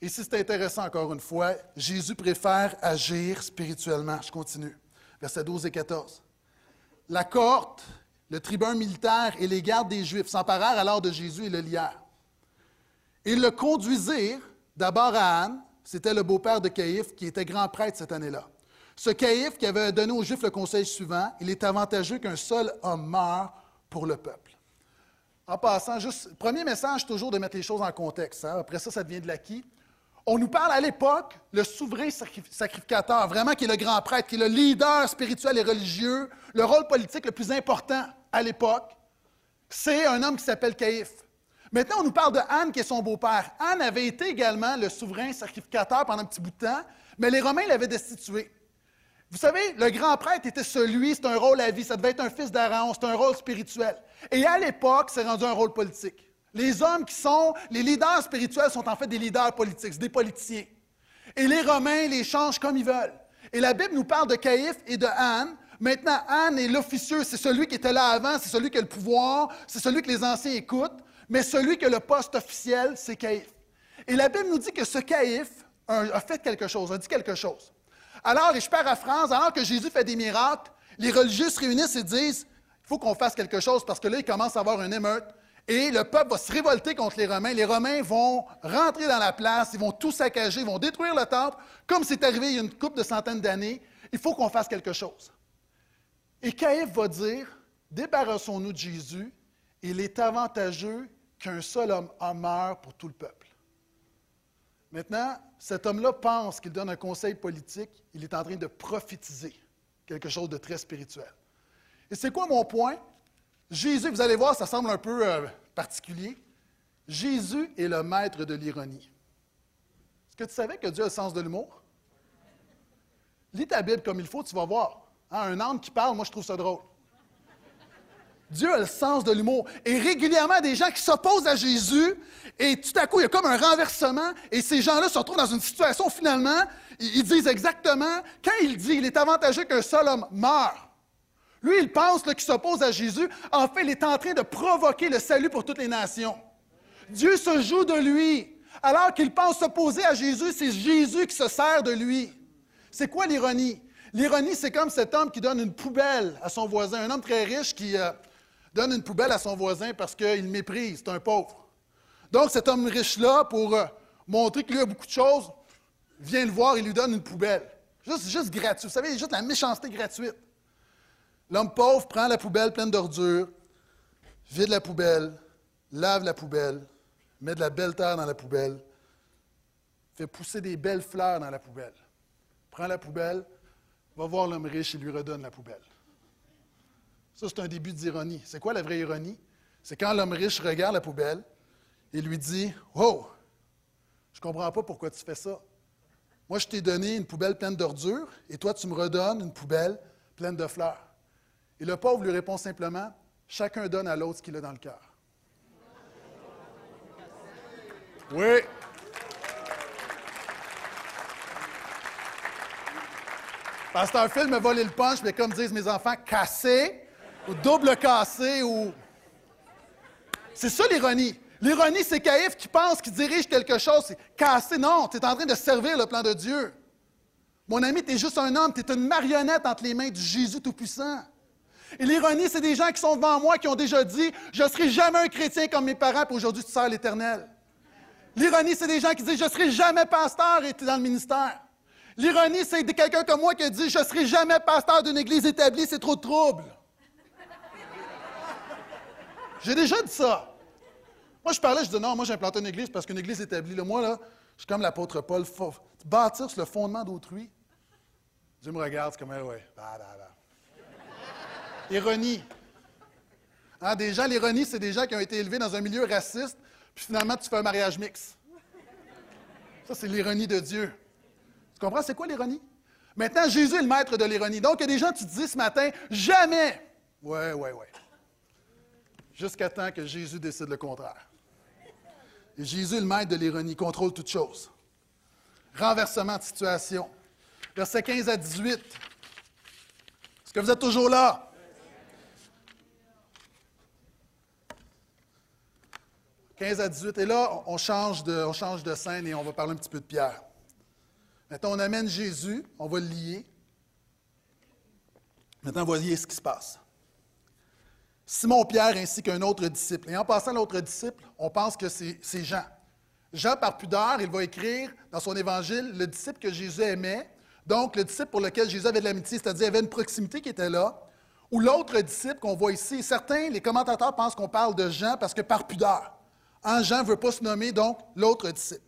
[0.00, 4.20] Et si c'est intéressant encore une fois, Jésus préfère agir spirituellement.
[4.22, 4.76] Je continue
[5.20, 6.22] versets 12 et 14.
[7.08, 7.84] La cohorte,
[8.28, 12.00] le tribun militaire et les gardes des Juifs s'emparèrent alors de Jésus et le lièrent.
[13.24, 14.40] Ils le conduisirent
[14.76, 18.48] d'abord à Anne, c'était le beau-père de Caïphe qui était grand prêtre cette année-là.
[18.96, 22.72] Ce Caïphe qui avait donné aux Juifs le conseil suivant, il est avantageux qu'un seul
[22.82, 23.52] homme meure
[23.90, 24.56] pour le peuple.
[25.46, 28.44] En passant, juste, premier message, toujours de mettre les choses en contexte.
[28.44, 28.56] Hein.
[28.58, 29.64] Après ça, ça devient de l'acquis.
[30.28, 34.34] On nous parle à l'époque, le souverain sacrificateur, vraiment qui est le grand prêtre, qui
[34.34, 38.90] est le leader spirituel et religieux, le rôle politique le plus important à l'époque,
[39.68, 41.14] c'est un homme qui s'appelle Caïphe.
[41.70, 43.52] Maintenant, on nous parle de Anne, qui est son beau-père.
[43.60, 46.82] Anne avait été également le souverain sacrificateur pendant un petit bout de temps,
[47.18, 48.50] mais les Romains l'avaient destitué.
[49.30, 52.20] Vous savez, le grand prêtre était celui, c'est un rôle à vie, ça devait être
[52.20, 53.96] un fils d'Aaron, c'est un rôle spirituel.
[54.32, 56.25] Et à l'époque, c'est rendu un rôle politique.
[56.56, 60.64] Les hommes qui sont, les leaders spirituels sont en fait des leaders politiques, des politiciens.
[61.36, 63.12] Et les Romains les changent comme ils veulent.
[63.52, 67.36] Et la Bible nous parle de Caïphe et de Anne, Maintenant, Anne est l'officieux, c'est
[67.36, 70.24] celui qui était là avant, c'est celui qui a le pouvoir, c'est celui que les
[70.24, 73.52] anciens écoutent, mais celui qui a le poste officiel, c'est Caïphe.
[74.06, 77.34] Et la Bible nous dit que ce Caïphe a fait quelque chose, a dit quelque
[77.34, 77.72] chose.
[78.24, 82.02] Alors, et je paraphrase, alors que Jésus fait des miracles, les religieux se réunissent et
[82.02, 82.46] disent
[82.84, 85.24] il faut qu'on fasse quelque chose parce que là, il commence à avoir une émeute.
[85.68, 87.52] Et le peuple va se révolter contre les Romains.
[87.52, 91.26] Les Romains vont rentrer dans la place, ils vont tout saccager, ils vont détruire le
[91.26, 93.82] temple, comme c'est arrivé il y a une couple de centaines d'années.
[94.12, 95.32] Il faut qu'on fasse quelque chose.
[96.40, 97.48] Et Caïphe va dire
[97.90, 99.32] Débarrassons-nous de Jésus,
[99.82, 103.46] il est avantageux qu'un seul homme meure pour tout le peuple.
[104.92, 109.54] Maintenant, cet homme-là pense qu'il donne un conseil politique, il est en train de prophétiser
[110.06, 111.32] quelque chose de très spirituel.
[112.10, 112.96] Et c'est quoi mon point?
[113.70, 116.38] Jésus, vous allez voir, ça semble un peu euh, particulier.
[117.08, 119.10] Jésus est le maître de l'ironie.
[120.28, 121.82] Est-ce que tu savais que Dieu a le sens de l'humour?
[123.52, 125.06] Lis ta Bible comme il faut, tu vas voir.
[125.30, 126.80] Hein, un âne qui parle, moi je trouve ça drôle.
[128.50, 129.66] Dieu a le sens de l'humour.
[129.84, 132.14] Et régulièrement, des gens qui s'opposent à Jésus,
[132.58, 135.36] et tout à coup, il y a comme un renversement, et ces gens-là se retrouvent
[135.36, 136.62] dans une situation, finalement,
[137.00, 140.85] ils disent exactement, quand il dit, il est avantageux qu'un seul homme meure,
[141.62, 143.28] lui, il pense qu'il s'oppose à Jésus.
[143.50, 146.36] En fait, il est en train de provoquer le salut pour toutes les nations.
[147.08, 148.52] Dieu se joue de lui.
[148.82, 152.32] Alors qu'il pense s'opposer à Jésus, c'est Jésus qui se sert de lui.
[152.90, 153.80] C'est quoi l'ironie?
[154.12, 157.44] L'ironie, c'est comme cet homme qui donne une poubelle à son voisin, un homme très
[157.44, 158.10] riche qui euh,
[158.72, 161.66] donne une poubelle à son voisin parce qu'il méprise, c'est un pauvre.
[162.30, 163.84] Donc, cet homme riche-là, pour euh,
[164.26, 165.50] montrer qu'il a beaucoup de choses,
[166.20, 167.62] vient le voir et lui donne une poubelle.
[168.06, 168.88] Juste, juste gratuit.
[168.88, 170.34] Vous savez, juste la méchanceté gratuite.
[171.50, 173.48] L'homme pauvre prend la poubelle pleine d'ordures,
[174.50, 175.32] vide la poubelle,
[175.92, 176.86] lave la poubelle,
[177.40, 178.78] met de la belle terre dans la poubelle,
[180.14, 181.94] fait pousser des belles fleurs dans la poubelle,
[182.70, 183.44] prend la poubelle,
[184.16, 185.82] va voir l'homme riche et lui redonne la poubelle.
[187.34, 188.40] Ça, c'est un début d'ironie.
[188.44, 189.38] C'est quoi la vraie ironie?
[189.82, 191.44] C'est quand l'homme riche regarde la poubelle
[192.12, 193.26] et lui dit Oh,
[194.32, 195.60] je ne comprends pas pourquoi tu fais ça.
[196.48, 199.98] Moi, je t'ai donné une poubelle pleine d'ordures et toi, tu me redonnes une poubelle
[200.34, 201.05] pleine de fleurs.
[201.80, 203.12] Et le pauvre lui répond simplement,
[203.46, 205.00] chacun donne à l'autre ce qu'il a dans le cœur.
[208.32, 208.60] Oui.
[213.92, 217.02] Pasteur Phil me volé le punch, mais comme disent mes enfants, cassé,
[217.48, 218.92] ou double cassé, ou.
[220.54, 221.38] C'est ça l'ironie.
[221.60, 224.04] L'ironie, c'est Caïphe qui pense qu'il dirige quelque chose.
[224.08, 224.76] C'est cassé.
[224.76, 226.74] Non, tu es en train de servir le plan de Dieu.
[227.68, 230.20] Mon ami, tu es juste un homme, tu es une marionnette entre les mains du
[230.20, 231.22] Jésus Tout-Puissant.
[231.98, 234.68] Et l'ironie, c'est des gens qui sont devant moi qui ont déjà dit Je ne
[234.68, 237.48] serai jamais un chrétien comme mes parents, puis aujourd'hui tu sers l'Éternel.
[238.34, 240.96] L'ironie, c'est des gens qui disent Je ne serai jamais pasteur et tu es dans
[240.96, 241.60] le ministère.
[242.16, 245.86] L'ironie, c'est quelqu'un comme moi qui dit Je ne serai jamais pasteur d'une église établie,
[245.86, 246.64] c'est trop de trouble.
[249.62, 250.52] J'ai déjà dit ça.
[251.44, 253.74] Moi, je parlais, je dis non, moi, j'ai implanté une église parce qu'une église établie,
[253.74, 254.18] là, moi, là,
[254.56, 255.44] je suis comme l'apôtre Paul,
[256.04, 257.50] bâtir sur le fondement d'autrui.
[258.60, 260.35] Dieu me regarde, c'est comme, ouais, bah, bah, bah.
[261.90, 262.42] Ironie.
[263.80, 266.58] Hein, des gens, l'ironie, c'est des gens qui ont été élevés dans un milieu raciste,
[266.94, 268.36] puis finalement, tu fais un mariage mix.
[269.86, 270.92] Ça, c'est l'ironie de Dieu.
[271.74, 272.02] Tu comprends?
[272.02, 272.60] C'est quoi l'ironie?
[273.14, 274.60] Maintenant, Jésus est le maître de l'ironie.
[274.60, 276.82] Donc, il y a des gens, tu te dis ce matin, jamais.
[277.22, 277.92] Ouais, ouais, ouais.
[279.32, 281.28] Jusqu'à temps que Jésus décide le contraire.
[282.58, 284.70] Et Jésus le maître de l'ironie, contrôle toutes choses.
[285.74, 287.08] Renversement de situation.
[287.76, 288.72] Versets 15 à 18.
[288.72, 291.45] Est-ce que vous êtes toujours là?
[296.56, 297.18] 15 à 18.
[297.18, 300.42] Et là, on change, de, scène et on va parler un petit peu de Pierre.
[301.50, 303.46] Maintenant, on amène Jésus, on va le lier.
[305.62, 306.78] Maintenant, voyez ce qui se passe.
[308.24, 310.10] Simon-Pierre ainsi qu'un autre disciple.
[310.10, 312.64] Et en passant à l'autre disciple, on pense que c'est Jean.
[313.32, 317.28] Jean, par pudeur, il va écrire dans son évangile le disciple que Jésus aimait,
[317.66, 320.70] donc le disciple pour lequel Jésus avait de l'amitié, c'est-à-dire avait une proximité qui était
[320.70, 320.98] là,
[321.50, 323.02] ou l'autre disciple qu'on voit ici.
[323.02, 326.15] Certains, les commentateurs pensent qu'on parle de Jean parce que par pudeur.
[326.82, 328.82] Jean ne veut pas se nommer, donc, l'autre disciple.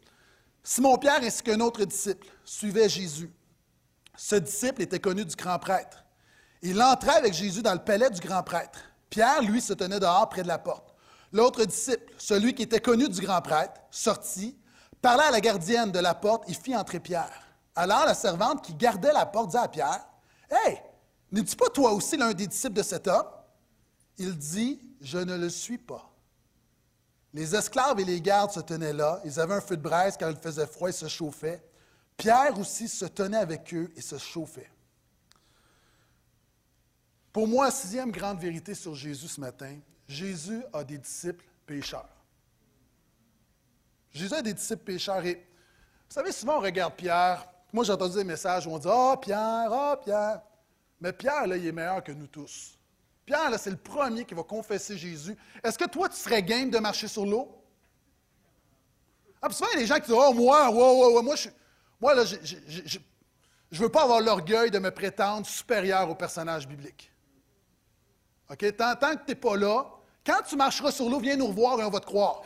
[0.62, 3.32] Simon-Pierre ainsi qu'un autre disciple suivaient Jésus.
[4.16, 6.04] Ce disciple était connu du grand prêtre.
[6.60, 8.80] Il entrait avec Jésus dans le palais du grand prêtre.
[9.08, 10.94] Pierre, lui, se tenait dehors près de la porte.
[11.32, 14.58] L'autre disciple, celui qui était connu du grand prêtre, sortit,
[15.00, 17.42] parla à la gardienne de la porte et fit entrer Pierre.
[17.76, 20.04] Alors la servante qui gardait la porte dit à Pierre
[20.50, 20.78] Hé,
[21.30, 23.26] n'es-tu pas toi aussi l'un des disciples de cet homme
[24.16, 26.07] Il dit Je ne le suis pas.
[27.34, 29.20] Les esclaves et les gardes se tenaient là.
[29.24, 31.62] Ils avaient un feu de braise quand il faisait froid et se chauffaient.
[32.16, 34.70] Pierre aussi se tenait avec eux et se chauffait.
[37.32, 42.08] Pour moi, sixième grande vérité sur Jésus ce matin, Jésus a des disciples pécheurs.
[44.10, 45.24] Jésus a des disciples pécheurs.
[45.24, 47.46] Et vous savez, souvent on regarde Pierre.
[47.72, 50.40] Moi, j'ai entendu des messages où on dit Ah, oh, Pierre, ah, oh, Pierre.
[51.00, 52.77] Mais Pierre, là, il est meilleur que nous tous.
[53.28, 55.36] Pierre, là, c'est le premier qui va confesser Jésus.
[55.62, 57.62] Est-ce que toi, tu serais game de marcher sur l'eau?
[59.42, 60.70] Ah, souvent, il y a des gens qui disent Oh, moi,
[61.22, 61.50] moi, je,
[62.00, 67.12] moi, là, je ne veux pas avoir l'orgueil de me prétendre supérieur au personnage biblique.
[68.50, 68.64] OK?
[68.74, 69.84] Tant, que tu n'es pas là,
[70.24, 72.44] quand tu marcheras sur l'eau, viens nous revoir et on va te croire.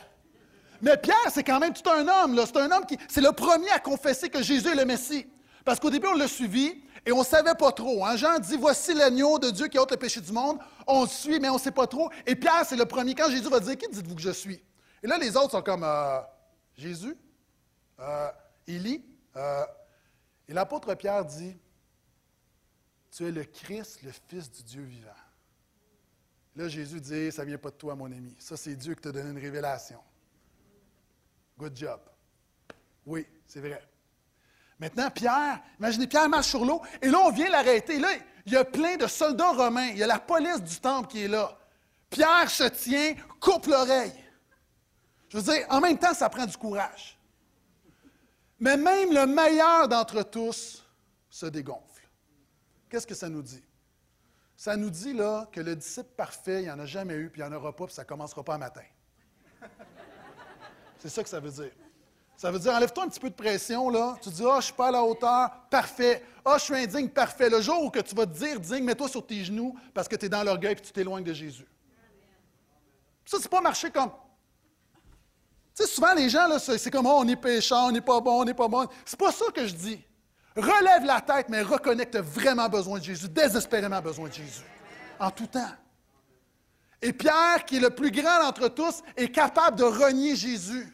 [0.81, 2.37] Mais Pierre, c'est quand même tout un homme.
[2.45, 2.97] C'est un homme qui.
[3.07, 5.27] C'est le premier à confesser que Jésus est le Messie.
[5.63, 8.05] Parce qu'au début, on l'a suivi et on ne savait pas trop.
[8.05, 8.15] Hein?
[8.15, 10.57] Jean dit Voici l'agneau de Dieu qui ôte le péché du monde.
[10.87, 12.09] On suit, mais on ne sait pas trop.
[12.25, 13.13] Et Pierre, c'est le premier.
[13.13, 14.63] Quand Jésus va dire Qui dites-vous que je suis?
[15.01, 16.21] Et là, les autres sont comme euh,
[16.77, 17.17] Jésus
[17.99, 18.31] euh,
[18.65, 19.03] Élie
[19.35, 19.65] euh,
[20.47, 21.57] Et l'apôtre Pierre dit
[23.11, 25.09] Tu es le Christ, le Fils du Dieu vivant.
[26.55, 28.33] Là, Jésus dit Ça ne vient pas de toi, mon ami.
[28.39, 29.99] Ça, c'est Dieu qui t'a donné une révélation.
[31.57, 31.99] Good job.
[33.05, 33.81] Oui, c'est vrai.
[34.79, 37.99] Maintenant, Pierre, imaginez, Pierre marche sur l'eau, et là, on vient l'arrêter.
[37.99, 38.09] Là,
[38.45, 39.89] il y a plein de soldats romains.
[39.89, 41.57] Il y a la police du temple qui est là.
[42.09, 44.13] Pierre se tient, coupe l'oreille.
[45.29, 47.17] Je veux dire, en même temps, ça prend du courage.
[48.59, 50.85] Mais même le meilleur d'entre tous
[51.29, 52.07] se dégonfle.
[52.89, 53.63] Qu'est-ce que ça nous dit?
[54.55, 57.41] Ça nous dit là que le disciple parfait, il n'y en a jamais eu, puis
[57.41, 58.83] il n'y en aura pas, puis ça ne commencera pas un matin.
[60.99, 61.71] C'est ça que ça veut dire.
[62.43, 64.17] Ça veut dire, enlève-toi un petit peu de pression, là.
[64.21, 66.21] Tu dis, ah, oh, je suis pas à la hauteur, parfait.
[66.43, 67.49] Ah, oh, je suis indigne, parfait.
[67.49, 70.17] Le jour où que tu vas te dire digne, mets-toi sur tes genoux parce que
[70.17, 71.65] tu es dans l'orgueil et tu t'éloignes de Jésus.
[73.23, 74.09] Ça, c'est pas marcher comme.
[75.73, 78.19] Tu sais, souvent, les gens, là, c'est comme, oh, on est péchant, on n'est pas
[78.19, 78.89] bon, on n'est pas bon.
[79.05, 80.03] C'est pas ça que je dis.
[80.57, 84.33] Relève la tête, mais reconnais que tu as vraiment besoin de Jésus, désespérément besoin de
[84.33, 84.65] Jésus,
[85.17, 85.71] en tout temps.
[87.01, 90.93] Et Pierre, qui est le plus grand d'entre tous, est capable de renier Jésus.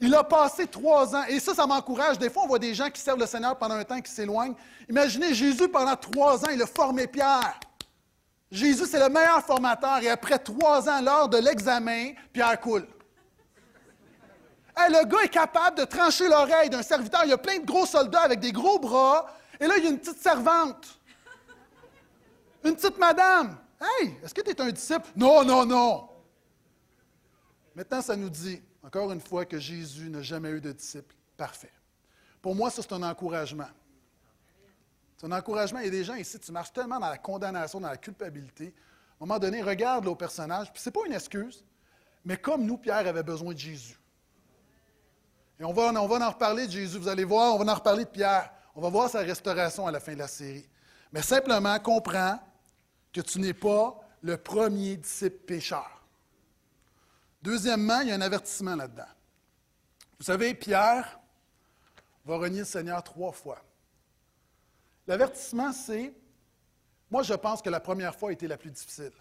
[0.00, 2.18] Il a passé trois ans, et ça, ça m'encourage.
[2.18, 4.54] Des fois, on voit des gens qui servent le Seigneur pendant un temps qui s'éloignent.
[4.88, 7.60] Imaginez, Jésus, pendant trois ans, il a formé Pierre.
[8.50, 12.86] Jésus, c'est le meilleur formateur, et après trois ans, lors de l'examen, Pierre coule.
[14.88, 17.20] le gars est capable de trancher l'oreille d'un serviteur.
[17.24, 19.26] Il y a plein de gros soldats avec des gros bras,
[19.60, 20.98] et là, il y a une petite servante,
[22.64, 23.58] une petite madame.
[23.78, 25.08] Hey, est-ce que tu es un disciple?
[25.14, 26.08] Non, non, non.
[27.74, 31.72] Maintenant, ça nous dit, encore une fois, que Jésus n'a jamais eu de disciple parfait.
[32.40, 33.68] Pour moi, ça, c'est un encouragement.
[35.16, 35.80] C'est un encouragement.
[35.80, 38.74] Il y a des gens ici, tu marches tellement dans la condamnation, dans la culpabilité.
[39.20, 41.64] À un moment donné, regarde le personnage, puis ce n'est pas une excuse,
[42.24, 43.98] mais comme nous, Pierre avait besoin de Jésus.
[45.58, 47.74] Et on va, on va en reparler de Jésus, vous allez voir, on va en
[47.74, 48.50] reparler de Pierre.
[48.74, 50.66] On va voir sa restauration à la fin de la série.
[51.12, 52.38] Mais simplement, comprends
[53.12, 55.99] que tu n'es pas le premier disciple pécheur.
[57.42, 59.08] Deuxièmement, il y a un avertissement là-dedans.
[60.18, 61.18] Vous savez, Pierre
[62.24, 63.62] va renier le Seigneur trois fois.
[65.06, 66.12] L'avertissement, c'est,
[67.10, 69.12] moi je pense que la première fois a été la plus difficile.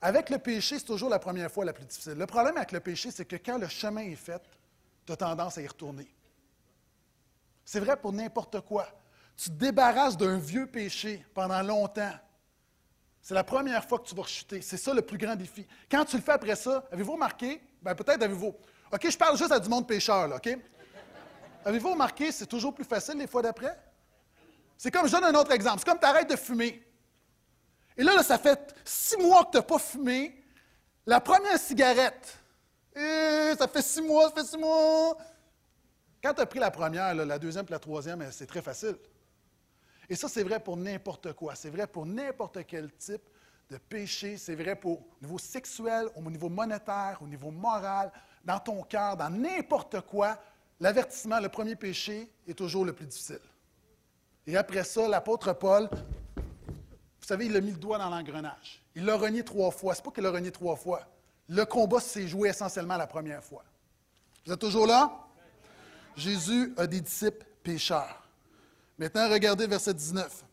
[0.00, 2.14] Avec le péché, c'est toujours la première fois la plus difficile.
[2.14, 4.42] Le problème avec le péché, c'est que quand le chemin est fait,
[5.04, 6.08] tu as tendance à y retourner.
[7.64, 8.86] C'est vrai pour n'importe quoi.
[9.36, 12.12] Tu te débarrasses d'un vieux péché pendant longtemps.
[13.28, 14.62] C'est la première fois que tu vas chuter.
[14.62, 15.66] C'est ça le plus grand défi.
[15.90, 17.60] Quand tu le fais après ça, avez-vous remarqué?
[17.82, 18.56] Ben, peut-être avez-vous.
[18.90, 20.58] OK, je parle juste à du monde pécheur, là, OK?
[21.62, 23.78] Avez-vous remarqué, c'est toujours plus facile les fois d'après?
[24.78, 25.80] C'est comme, je donne un autre exemple.
[25.80, 26.82] C'est comme tu arrêtes de fumer.
[27.98, 30.42] Et là, ça fait six mois que tu n'as pas fumé.
[31.04, 32.34] La première cigarette,
[32.96, 35.18] eh, ça fait six mois, ça fait six mois.
[36.22, 38.96] Quand tu as pris la première, la deuxième et la troisième, c'est très facile.
[40.08, 41.54] Et ça, c'est vrai pour n'importe quoi.
[41.54, 43.22] C'est vrai pour n'importe quel type
[43.70, 44.36] de péché.
[44.38, 48.10] C'est vrai pour au niveau sexuel, au niveau monétaire, au niveau moral,
[48.44, 50.38] dans ton cœur, dans n'importe quoi.
[50.80, 53.40] L'avertissement, le premier péché, est toujours le plus difficile.
[54.46, 58.82] Et après ça, l'apôtre Paul, vous savez, il a mis le doigt dans l'engrenage.
[58.94, 59.94] Il l'a renié trois fois.
[59.94, 61.02] Ce n'est pas qu'il l'a renié trois fois.
[61.48, 63.64] Le combat s'est joué essentiellement la première fois.
[64.46, 65.12] Vous êtes toujours là?
[66.16, 68.27] Jésus a des disciples pécheurs.
[68.98, 70.44] Maintenant, regardez verset 19.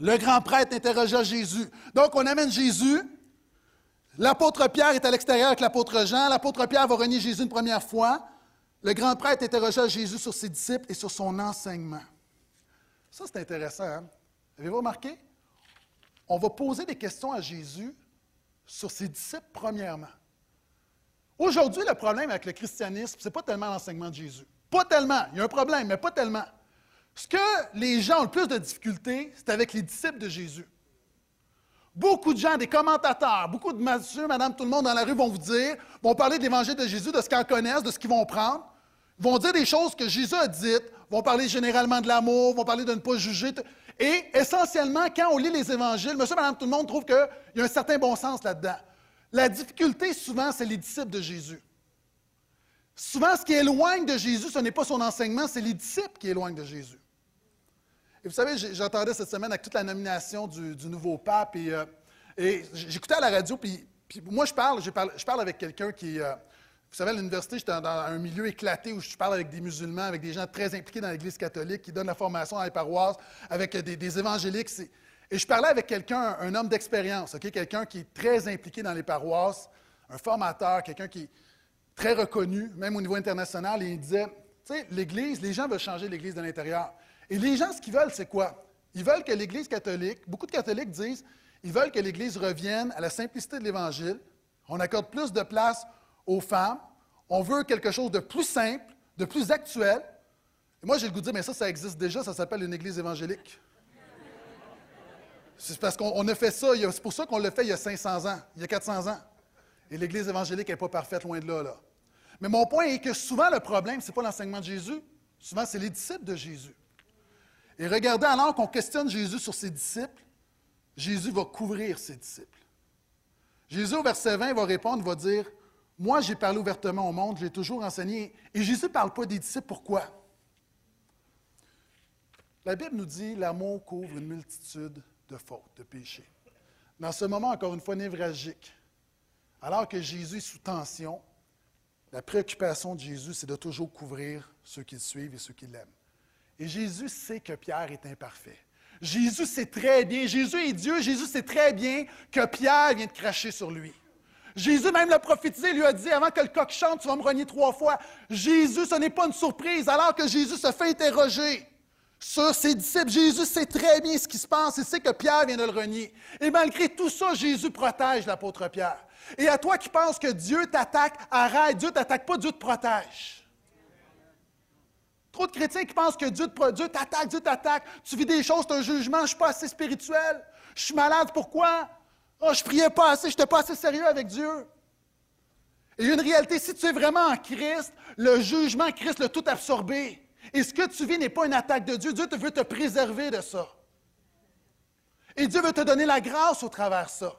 [0.00, 1.68] Le grand prêtre interrogea Jésus.
[1.92, 3.02] Donc, on amène Jésus.
[4.16, 6.28] L'apôtre Pierre est à l'extérieur avec l'apôtre Jean.
[6.28, 8.28] L'apôtre Pierre va renier Jésus une première fois.
[8.82, 12.02] Le grand prêtre interrogea Jésus sur ses disciples et sur son enseignement.
[13.10, 13.84] Ça, c'est intéressant.
[13.84, 14.04] Hein?
[14.58, 15.18] Avez-vous remarqué?
[16.28, 17.94] On va poser des questions à Jésus
[18.66, 20.06] sur ses disciples, premièrement.
[21.38, 24.44] Aujourd'hui, le problème avec le christianisme, ce n'est pas tellement l'enseignement de Jésus.
[24.70, 25.24] Pas tellement.
[25.32, 26.44] Il y a un problème, mais pas tellement.
[27.18, 27.36] Ce que
[27.74, 30.64] les gens ont le plus de difficultés, c'est avec les disciples de Jésus.
[31.92, 35.16] Beaucoup de gens, des commentateurs, beaucoup de monsieur, madame, tout le monde dans la rue
[35.16, 37.90] vont vous dire, vont parler de l'évangile de Jésus, de ce qu'ils en connaissent, de
[37.90, 38.64] ce qu'ils vont prendre,
[39.18, 42.84] vont dire des choses que Jésus a dites, vont parler généralement de l'amour, vont parler
[42.84, 43.52] de ne pas juger.
[43.98, 47.60] Et essentiellement, quand on lit les évangiles, monsieur, madame, tout le monde trouve qu'il y
[47.60, 48.78] a un certain bon sens là-dedans.
[49.32, 51.60] La difficulté, souvent, c'est les disciples de Jésus.
[52.94, 56.28] Souvent, ce qui éloigne de Jésus, ce n'est pas son enseignement, c'est les disciples qui
[56.28, 56.97] éloignent de Jésus.
[58.24, 61.84] Et vous savez, j'entendais cette semaine avec toute la nomination du, nouveau pape et, euh,
[62.72, 63.86] j'écoutais à la radio, puis,
[64.24, 67.86] moi je parle, je parle, avec quelqu'un qui, euh, vous savez, à l'université, j'étais dans,
[67.86, 71.10] un milieu éclaté où je parle avec des musulmans, avec des gens très impliqués dans
[71.10, 73.16] l'Église catholique, qui donnent la formation dans les paroisses,
[73.48, 74.70] avec des, évangéliques.
[75.30, 79.02] Et je parlais avec quelqu'un, un, homme d'expérience, quelqu'un qui est très impliqué dans les
[79.02, 79.68] paroisses,
[80.08, 81.30] un formateur, quelqu'un qui est
[81.94, 84.26] très reconnu, même au niveau international, et il disait,
[84.64, 86.92] tu sais, l'Église, les gens veulent changer l'Église de l'intérieur.
[87.30, 88.64] Et les gens, ce qu'ils veulent, c'est quoi?
[88.94, 91.24] Ils veulent que l'Église catholique, beaucoup de catholiques disent,
[91.62, 94.18] ils veulent que l'Église revienne à la simplicité de l'Évangile.
[94.68, 95.86] On accorde plus de place
[96.26, 96.78] aux femmes.
[97.28, 100.02] On veut quelque chose de plus simple, de plus actuel.
[100.82, 102.72] Et moi, j'ai le goût de dire, mais ça, ça existe déjà, ça s'appelle une
[102.72, 103.60] Église évangélique.
[105.56, 107.76] C'est parce qu'on a fait ça, c'est pour ça qu'on l'a fait il y a
[107.76, 109.18] 500 ans, il y a 400 ans.
[109.90, 111.76] Et l'Église évangélique n'est pas parfaite, loin de là, là.
[112.40, 115.00] Mais mon point est que souvent, le problème, ce n'est pas l'enseignement de Jésus,
[115.38, 116.76] souvent, c'est les disciples de Jésus.
[117.78, 120.22] Et regardez, alors qu'on questionne Jésus sur ses disciples,
[120.96, 122.66] Jésus va couvrir ses disciples.
[123.68, 125.48] Jésus, au verset 20, va répondre, va dire,
[125.98, 128.34] Moi, j'ai parlé ouvertement au monde, j'ai toujours enseigné.
[128.52, 130.02] Et Jésus ne parle pas des disciples, pourquoi?
[132.64, 136.28] La Bible nous dit, l'amour couvre une multitude de fautes, de péchés.
[137.00, 138.74] Dans ce moment, encore une fois, névragique,
[139.62, 141.20] alors que Jésus est sous tension,
[142.12, 145.66] la préoccupation de Jésus, c'est de toujours couvrir ceux qui le suivent et ceux qui
[145.66, 145.86] l'aiment.
[146.58, 148.58] Et Jésus sait que Pierre est imparfait.
[149.00, 153.12] Jésus sait très bien, Jésus est Dieu, Jésus sait très bien que Pierre vient de
[153.12, 153.94] cracher sur lui.
[154.56, 157.22] Jésus même l'a prophétisé, lui a dit, avant que le coq chante, tu vas me
[157.22, 157.96] renier trois fois.
[158.28, 161.64] Jésus, ce n'est pas une surprise, alors que Jésus se fait interroger
[162.18, 163.08] sur ses disciples.
[163.08, 165.70] Jésus sait très bien ce qui se passe, il sait que Pierre vient de le
[165.70, 166.12] renier.
[166.40, 168.98] Et malgré tout ça, Jésus protège l'apôtre Pierre.
[169.36, 173.47] Et à toi qui penses que Dieu t'attaque, arrête, Dieu t'attaque pas, Dieu te protège.
[175.38, 177.84] Trop de chrétiens qui pensent que Dieu, t'attaque, Dieu t'attaque.
[178.02, 180.44] Tu vis des choses, c'est un jugement, je ne suis pas assez spirituel.
[180.74, 181.88] Je suis malade, pourquoi?
[182.40, 184.66] Oh, je priais pas assez, je n'étais pas assez sérieux avec Dieu.
[185.96, 190.20] Et une réalité, si tu es vraiment en Christ, le jugement, Christ l'a tout absorbé.
[190.52, 192.12] Et ce que tu vis n'est pas une attaque de Dieu.
[192.12, 193.68] Dieu veut te préserver de ça.
[195.36, 197.32] Et Dieu veut te donner la grâce au travers de ça.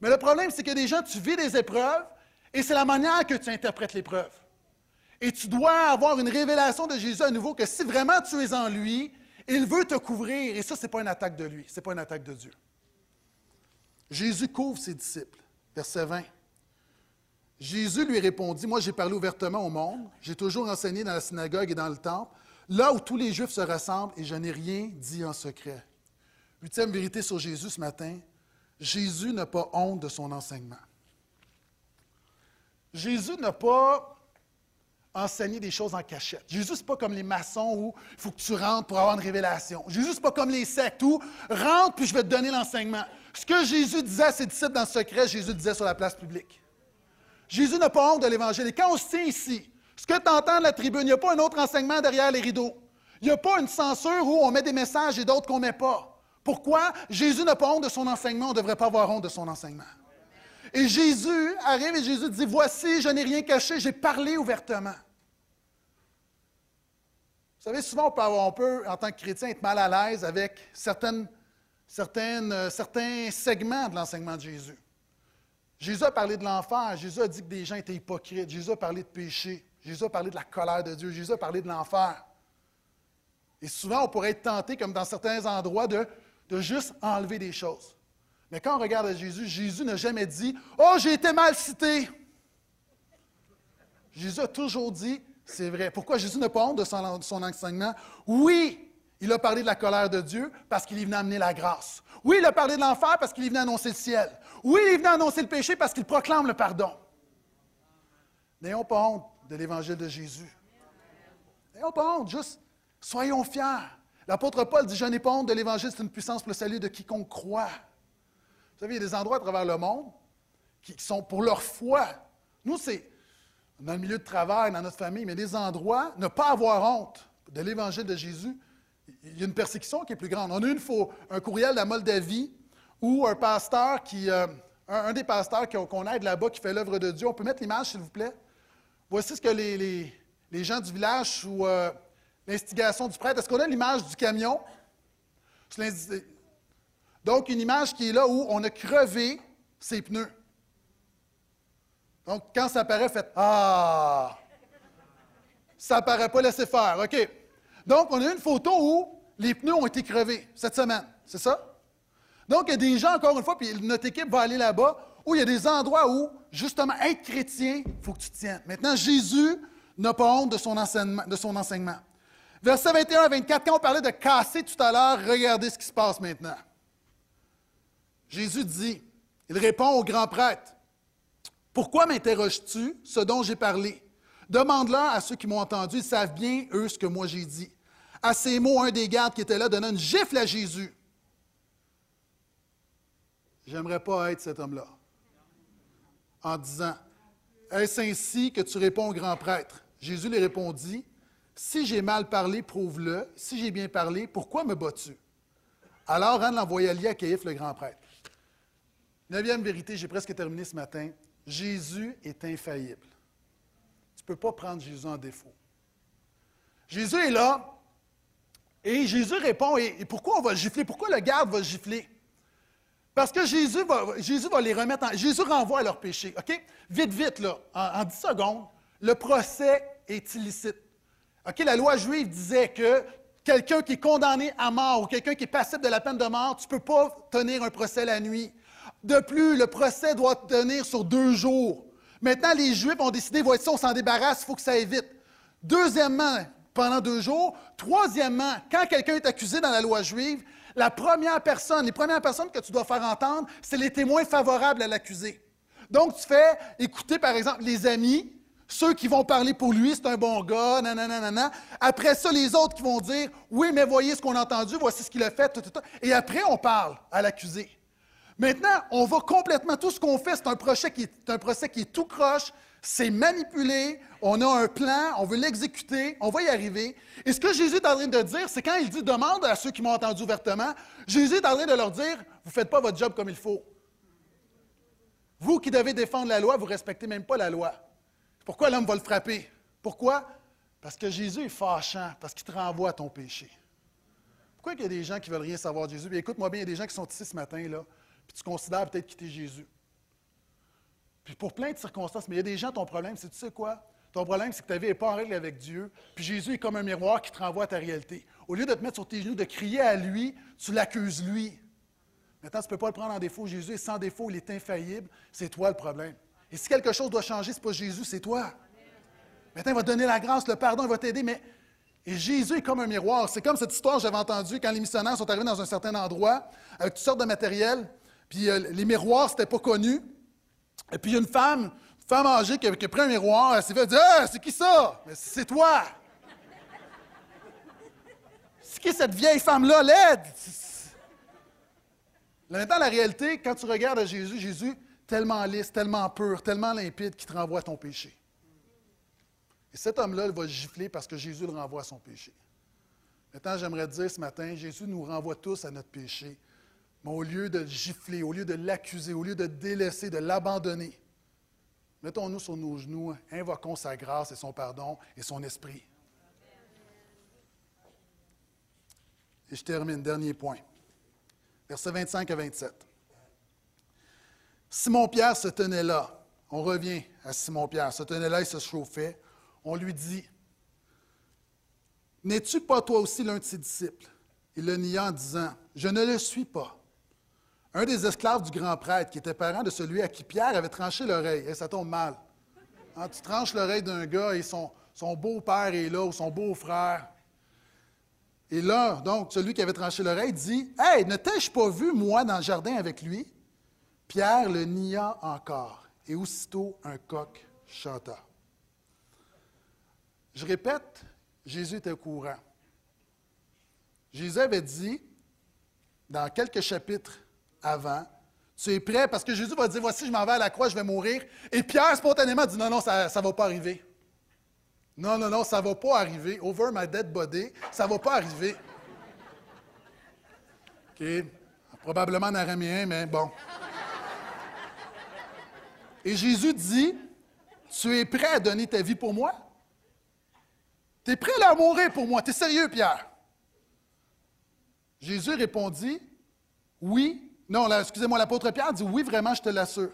[0.00, 2.06] Mais le problème, c'est que des gens, tu vis des épreuves
[2.54, 4.32] et c'est la manière que tu interprètes l'épreuve.
[5.22, 8.52] Et tu dois avoir une révélation de Jésus à nouveau que si vraiment tu es
[8.52, 9.12] en lui,
[9.46, 10.56] il veut te couvrir.
[10.56, 12.32] Et ça, ce n'est pas une attaque de lui, ce n'est pas une attaque de
[12.32, 12.50] Dieu.
[14.10, 15.38] Jésus couvre ses disciples.
[15.76, 16.22] Verset 20.
[17.60, 21.70] Jésus lui répondit, Moi j'ai parlé ouvertement au monde, j'ai toujours enseigné dans la synagogue
[21.70, 22.34] et dans le temple,
[22.68, 25.86] là où tous les Juifs se rassemblent, et je n'ai rien dit en secret.
[26.60, 28.18] Huitième vérité sur Jésus ce matin,
[28.80, 30.74] Jésus n'a pas honte de son enseignement.
[32.92, 34.11] Jésus n'a pas
[35.14, 36.44] enseigner des choses en cachette.
[36.48, 39.20] Jésus, ce pas comme les maçons où il faut que tu rentres pour avoir une
[39.20, 39.84] révélation.
[39.88, 43.04] Jésus, ce pas comme les sectes où rentre puis je vais te donner l'enseignement.
[43.34, 46.14] Ce que Jésus disait à ses disciples dans le secret, Jésus disait sur la place
[46.14, 46.60] publique.
[47.48, 48.66] Jésus n'a pas honte de l'Évangile.
[48.66, 51.12] Et quand on se tient ici, ce que tu entends de la tribune, il n'y
[51.12, 52.74] a pas un autre enseignement derrière les rideaux.
[53.20, 55.66] Il n'y a pas une censure où on met des messages et d'autres qu'on ne
[55.66, 56.08] met pas.
[56.42, 56.92] Pourquoi?
[57.08, 59.46] Jésus n'a pas honte de son enseignement, on ne devrait pas avoir honte de son
[59.46, 59.84] enseignement.
[60.72, 64.94] Et Jésus arrive et Jésus dit, voici, je n'ai rien caché, j'ai parlé ouvertement.
[67.58, 71.28] Vous savez, souvent on peut, en tant que chrétien, être mal à l'aise avec certaines,
[71.98, 74.78] euh, certains segments de l'enseignement de Jésus.
[75.78, 78.76] Jésus a parlé de l'enfer, Jésus a dit que des gens étaient hypocrites, Jésus a
[78.76, 81.68] parlé de péché, Jésus a parlé de la colère de Dieu, Jésus a parlé de
[81.68, 82.24] l'enfer.
[83.60, 86.06] Et souvent, on pourrait être tenté, comme dans certains endroits, de
[86.60, 87.94] juste enlever des choses.
[88.52, 92.06] Mais quand on regarde Jésus, Jésus n'a jamais dit Oh, j'ai été mal cité.
[94.12, 95.90] Jésus a toujours dit C'est vrai.
[95.90, 97.94] Pourquoi Jésus n'a pas honte de son, enseignement?
[98.26, 98.92] Oui,
[99.22, 102.02] il a parlé de la colère de Dieu parce qu'il est venu amener la grâce.
[102.22, 104.30] Oui, il a parlé de l'enfer parce qu'il est venu annoncer le ciel.
[104.62, 106.92] Oui, il est venu annoncer le péché parce qu'il proclame le pardon.
[108.60, 110.54] N'ayons pas honte de l'évangile de Jésus.
[111.74, 112.60] N'ayons pas honte, juste
[113.00, 113.88] soyons fiers.
[114.28, 116.78] L'apôtre Paul dit Je n'ai pas honte de l'évangile, c'est une puissance pour le salut
[116.78, 117.70] de quiconque croit.
[118.82, 120.06] Vous savez, il y a des endroits à travers le monde
[120.82, 122.04] qui, sont pour leur foi.
[122.64, 123.08] Nous, c'est
[123.78, 127.24] dans le milieu de travail, dans notre famille, mais des endroits, ne pas avoir honte
[127.52, 128.58] de l'évangile de Jésus.
[129.22, 130.50] Il y a une persécution qui est plus grande.
[130.50, 132.52] On a eu une fois un courriel de la Moldavie
[133.00, 134.48] ou un pasteur qui, euh,
[134.88, 137.28] un, des pasteurs qu'on aide là-bas qui fait l'œuvre de Dieu.
[137.28, 138.34] On peut mettre l'image, s'il vous plaît?
[139.08, 140.12] Voici ce que les,
[140.64, 141.92] gens du village sous euh,
[142.48, 143.38] l'instigation du prêtre.
[143.38, 144.58] Est-ce qu'on a l'image du camion?
[147.24, 149.40] Donc, une image qui est là où on a crevé
[149.78, 150.28] ses pneus.
[152.26, 154.38] Donc, quand ça apparaît, faites Ah!
[155.76, 156.98] Ça apparaît pas, laissez faire.
[157.02, 157.28] OK.
[157.86, 161.04] Donc, on a une photo où les pneus ont été crevés cette semaine.
[161.26, 161.60] C'est ça?
[162.48, 164.96] Donc, il y a des gens, encore une fois, puis notre équipe va aller là-bas,
[165.24, 168.62] où il y a des endroits où, justement, être chrétien, il faut que tu tiennes.
[168.66, 169.56] Maintenant, Jésus
[169.98, 171.24] n'a pas honte de son enseignement.
[171.26, 171.96] De son enseignement.
[172.62, 175.86] Verset 21 à 24, quand on parlait de casser tout à l'heure, regardez ce qui
[175.86, 176.56] se passe maintenant.
[178.32, 179.04] Jésus dit,
[179.50, 180.74] il répond au grand prêtre,
[181.74, 184.02] Pourquoi m'interroges-tu ce dont j'ai parlé?
[184.48, 187.70] Demande-leur à ceux qui m'ont entendu, ils savent bien, eux, ce que moi j'ai dit.
[188.22, 190.94] À ces mots, un des gardes qui était là donna une gifle à Jésus.
[193.66, 194.86] J'aimerais pas être cet homme-là.
[196.42, 196.94] En disant,
[197.70, 199.84] est-ce ainsi que tu réponds au grand prêtre?
[200.00, 201.04] Jésus lui répondit,
[201.54, 203.28] si j'ai mal parlé, prouve-le.
[203.36, 205.16] Si j'ai bien parlé, pourquoi me bats-tu?
[206.06, 208.01] Alors Anne l'envoya lier à le grand prêtre.
[209.32, 211.08] Neuvième vérité, j'ai presque terminé ce matin.
[211.46, 213.08] Jésus est infaillible.
[214.14, 215.54] Tu ne peux pas prendre Jésus en défaut.
[216.86, 217.78] Jésus est là,
[218.84, 220.84] et Jésus répond, et, pourquoi on va le gifler?
[220.84, 222.06] Pourquoi le garde va le gifler?
[223.14, 225.16] Parce que Jésus va, les remettre en...
[225.16, 226.34] Jésus renvoie à leur péché.
[226.36, 226.62] OK?
[226.90, 228.66] Vite, vite, là, en, en 10 secondes,
[229.00, 230.76] le procès est illicite.
[231.48, 231.58] OK?
[231.60, 233.02] La loi juive disait que
[233.42, 236.26] quelqu'un qui est condamné à mort ou quelqu'un qui est passible de la peine de
[236.26, 238.52] mort, tu ne peux pas tenir un procès la nuit.
[239.02, 241.84] De plus, le procès doit tenir sur deux jours.
[242.20, 245.08] Maintenant, les Juifs ont décidé, voici, on s'en débarrasse, il faut que ça aille vite.
[245.62, 246.38] Deuxièmement,
[246.74, 247.56] pendant deux jours.
[247.76, 250.42] Troisièmement, quand quelqu'un est accusé dans la loi juive,
[250.74, 254.82] la première personne, les premières personnes que tu dois faire entendre, c'est les témoins favorables
[254.82, 255.40] à l'accusé.
[255.90, 258.32] Donc, tu fais écouter, par exemple, les amis,
[258.66, 261.50] ceux qui vont parler pour lui, c'est un bon gars, nanana.
[261.78, 265.02] Après ça, les autres qui vont dire, oui, mais voyez ce qu'on a entendu, voici
[265.02, 265.52] ce qu'il a fait,
[266.00, 267.68] Et après, on parle à l'accusé.
[268.38, 271.68] Maintenant, on va complètement, tout ce qu'on fait, c'est un, procès qui est, un procès
[271.68, 276.42] qui est tout croche, c'est manipulé, on a un plan, on veut l'exécuter, on va
[276.42, 276.96] y arriver.
[277.24, 279.54] Et ce que Jésus est en train de dire, c'est quand il dit demande à
[279.54, 280.74] ceux qui m'ont entendu ouvertement,
[281.06, 283.36] Jésus est en train de leur dire vous ne faites pas votre job comme il
[283.36, 283.62] faut.
[285.38, 287.72] Vous qui devez défendre la loi, vous ne respectez même pas la loi.
[288.44, 289.48] Pourquoi l'homme va le frapper?
[289.80, 290.28] Pourquoi?
[290.80, 293.48] Parce que Jésus est fâchant, parce qu'il te renvoie à ton péché.
[294.56, 296.08] Pourquoi il y a des gens qui ne veulent rien savoir de Jésus?
[296.16, 297.84] écoute-moi bien, il y a des gens qui sont ici ce matin, là,
[298.26, 299.66] puis tu considères peut-être quitter Jésus.
[301.24, 303.38] Puis pour plein de circonstances, mais il y a des gens, ton problème, c'est tu
[303.38, 303.82] sais quoi?
[304.12, 305.90] Ton problème, c'est que ta vie n'est pas en règle avec Dieu.
[306.14, 308.26] Puis Jésus est comme un miroir qui te renvoie à ta réalité.
[308.46, 311.58] Au lieu de te mettre sur tes genoux, de crier à lui, tu l'accuses lui.
[312.42, 313.46] Maintenant, tu ne peux pas le prendre en défaut.
[313.46, 315.08] Jésus est sans défaut, il est infaillible.
[315.30, 316.14] C'est toi le problème.
[316.50, 318.52] Et si quelque chose doit changer, ce n'est pas Jésus, c'est toi.
[319.54, 321.40] Maintenant, il va te donner la grâce, le pardon, il va t'aider, mais
[322.04, 323.28] et Jésus est comme un miroir.
[323.28, 325.94] C'est comme cette histoire que j'avais entendue quand les missionnaires sont arrivés dans un certain
[325.94, 326.48] endroit
[326.78, 327.88] avec toutes sortes de matériel.
[328.32, 330.00] Puis euh, les miroirs, ce n'était pas connu.
[330.90, 333.86] Et puis une femme, une femme âgée qui a, pris un miroir, elle s'est fait
[333.86, 335.02] dire Ah, c'est qui ça?
[335.06, 335.82] Mais c'est toi
[338.62, 340.22] C'est qui cette vieille femme-là, laide?
[342.48, 344.74] Maintenant, la réalité, quand tu regardes à Jésus, Jésus,
[345.06, 348.16] tellement lisse, tellement pur, tellement limpide, qui te renvoie à ton péché.
[349.74, 352.32] Et cet homme-là, va gifler parce que Jésus le renvoie à son péché.
[353.34, 356.38] Maintenant, j'aimerais dire ce matin, Jésus nous renvoie tous à notre péché.
[357.04, 360.98] Mais au lieu de gifler, au lieu de l'accuser, au lieu de délaisser, de l'abandonner,
[362.02, 365.84] mettons-nous sur nos genoux, invoquons sa grâce et son pardon et son esprit.
[369.50, 370.58] Et je termine, dernier point.
[371.68, 372.86] Versets 25 à 27.
[374.70, 376.24] Simon-Pierre se tenait là.
[376.50, 377.92] On revient à Simon-Pierre.
[377.92, 379.20] Se tenait là, il se chauffait.
[379.64, 380.24] On lui dit
[382.24, 384.06] N'es-tu pas toi aussi l'un de ses disciples
[384.56, 386.81] Il le nia en disant Je ne le suis pas
[387.74, 390.68] un des esclaves du grand prêtre, qui était parent de celui à qui Pierre avait
[390.68, 391.44] tranché l'oreille.
[391.46, 392.14] Et ça tombe mal.
[392.96, 397.08] Hein, tu tranches l'oreille d'un gars et son, son beau-père est là, ou son beau-frère.
[398.50, 402.24] Et là, donc, celui qui avait tranché l'oreille dit Hey, ne t'ai-je pas vu, moi,
[402.24, 403.26] dans le jardin avec lui
[404.06, 408.18] Pierre le nia encore, et aussitôt un coq chanta.
[410.34, 411.02] Je répète,
[411.46, 412.36] Jésus était au courant.
[414.12, 415.00] Jésus avait dit,
[416.10, 417.18] dans quelques chapitres
[417.62, 418.04] avant.
[418.56, 419.08] Tu es prêt?
[419.08, 421.22] Parce que Jésus va dire Voici, je m'en vais à la croix, je vais mourir.
[421.50, 423.84] Et Pierre, spontanément, dit Non, non, ça ne va pas arriver.
[424.96, 426.38] Non, non, non, ça ne va pas arriver.
[426.40, 428.56] Over my dead body, ça ne va pas arriver.
[430.90, 431.06] OK?
[431.80, 433.30] Probablement en araméen, mais bon.
[436.04, 436.94] Et Jésus dit,
[437.70, 439.32] tu es prêt à donner ta vie pour moi?
[441.04, 442.22] Tu es prêt à mourir pour moi?
[442.22, 443.08] Tu es sérieux, Pierre?
[445.00, 446.00] Jésus répondit,
[446.80, 447.31] oui.
[447.52, 449.90] Non, excusez-moi, l'apôtre Pierre dit, oui, vraiment, je te l'assure.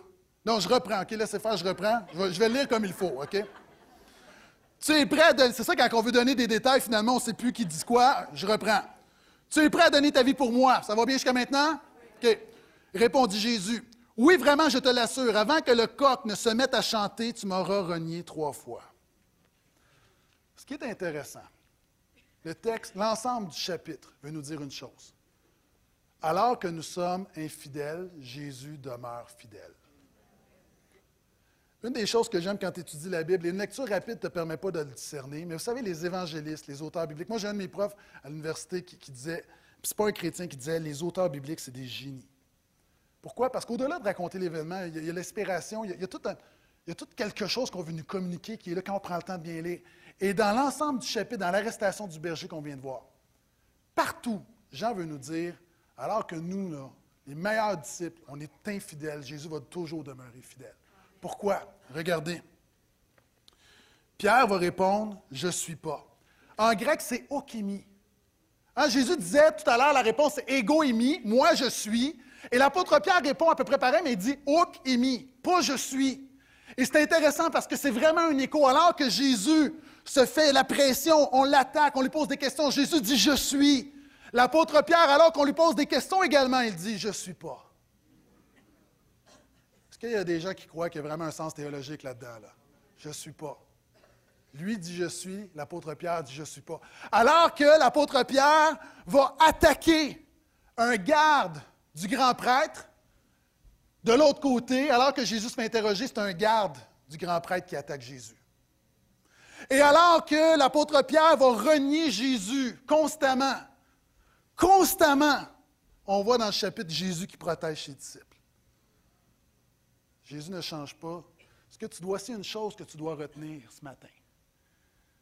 [0.47, 2.07] Non, je reprends, OK, laissez faire, je reprends.
[2.15, 3.37] Je vais, je lire comme il faut, OK?
[4.79, 5.53] Tu es prêt à donner...
[5.53, 7.83] C'est ça, quand on veut donner des détails, finalement, on ne sait plus qui dit
[7.83, 8.29] quoi.
[8.33, 8.83] Je reprends.
[9.51, 10.83] Tu es prêt à donner ta vie pour moi?
[10.85, 11.81] Ça va bien jusqu'à maintenant?
[12.23, 12.39] OK.
[12.95, 13.85] Répondit Jésus.
[14.17, 17.45] Oui, vraiment, je te l'assure, avant que le coq ne se mette à chanter, tu
[17.45, 18.85] m'auras renié trois fois.
[20.55, 21.43] Ce qui est intéressant,
[22.45, 25.13] le texte, l'ensemble du chapitre veut nous dire une chose.
[26.21, 29.73] Alors que nous sommes infidèles, Jésus demeure fidèle.
[31.85, 34.21] Une des choses que j'aime quand tu étudies la Bible, et une lecture rapide ne
[34.21, 37.39] te permet pas de le discerner, mais vous savez, les évangélistes, les auteurs bibliques, moi
[37.39, 37.95] j'ai un de mes profs
[38.25, 39.45] à l'université qui, qui disait,
[39.85, 42.27] c'est pas un chrétien qui disait, les auteurs bibliques, c'est des génies.
[43.23, 43.53] Pourquoi?
[43.53, 46.09] Parce qu'au-delà de raconter l'événement, il y a, l'inspiration, il, il y a
[46.95, 49.39] tout quelque chose qu'on veut nous communiquer qui est là quand on prend le temps
[49.39, 49.81] de bien lire.
[50.19, 53.05] Et dans l'ensemble du chapitre, dans l'arrestation du berger qu'on vient de voir,
[53.95, 54.43] partout,
[54.73, 55.55] Jean veut nous dire,
[55.99, 56.91] alors que nous,
[57.27, 60.75] les meilleurs disciples, on est infidèles, Jésus va toujours demeurer fidèle.
[61.21, 61.61] Pourquoi?
[61.95, 62.41] Regardez.
[64.17, 66.05] Pierre va répondre, je suis pas.
[66.57, 67.85] En grec, c'est okimi.
[68.77, 70.85] Hein, Jésus disait tout à l'heure, la réponse est ego
[71.25, 72.19] moi je suis.
[72.53, 74.79] Et l'apôtre Pierre répond à peu près pareil, mais il dit ok
[75.43, 76.29] pas je suis.
[76.77, 78.67] Et c'est intéressant parce que c'est vraiment un écho.
[78.69, 79.75] Alors que Jésus
[80.05, 83.93] se fait la pression, on l'attaque, on lui pose des questions, Jésus dit je suis.
[84.33, 87.65] L'apôtre Pierre, alors qu'on lui pose des questions également, il dit je ne suis pas.
[89.91, 92.03] Est-ce qu'il y a des gens qui croient qu'il y a vraiment un sens théologique
[92.03, 92.39] là-dedans?
[92.43, 92.53] Là?
[92.99, 93.59] Je ne suis pas.
[94.55, 96.81] Lui dit je suis, l'apôtre Pierre dit je ne suis pas.
[97.11, 98.77] Alors que l'apôtre Pierre
[99.07, 100.27] va attaquer
[100.77, 101.59] un garde
[101.95, 102.89] du grand prêtre.
[104.05, 107.67] De l'autre côté, alors que Jésus se fait interroger, c'est un garde du grand prêtre
[107.67, 108.37] qui attaque Jésus.
[109.69, 113.57] Et alors que l'apôtre Pierre va renier Jésus constamment,
[114.59, 115.47] constamment,
[116.05, 118.25] on voit dans le chapitre Jésus qui protège ses disciples.
[120.25, 121.25] Jésus ne change pas.
[121.71, 124.09] Ce que tu dois, c'est une chose que tu dois retenir ce matin.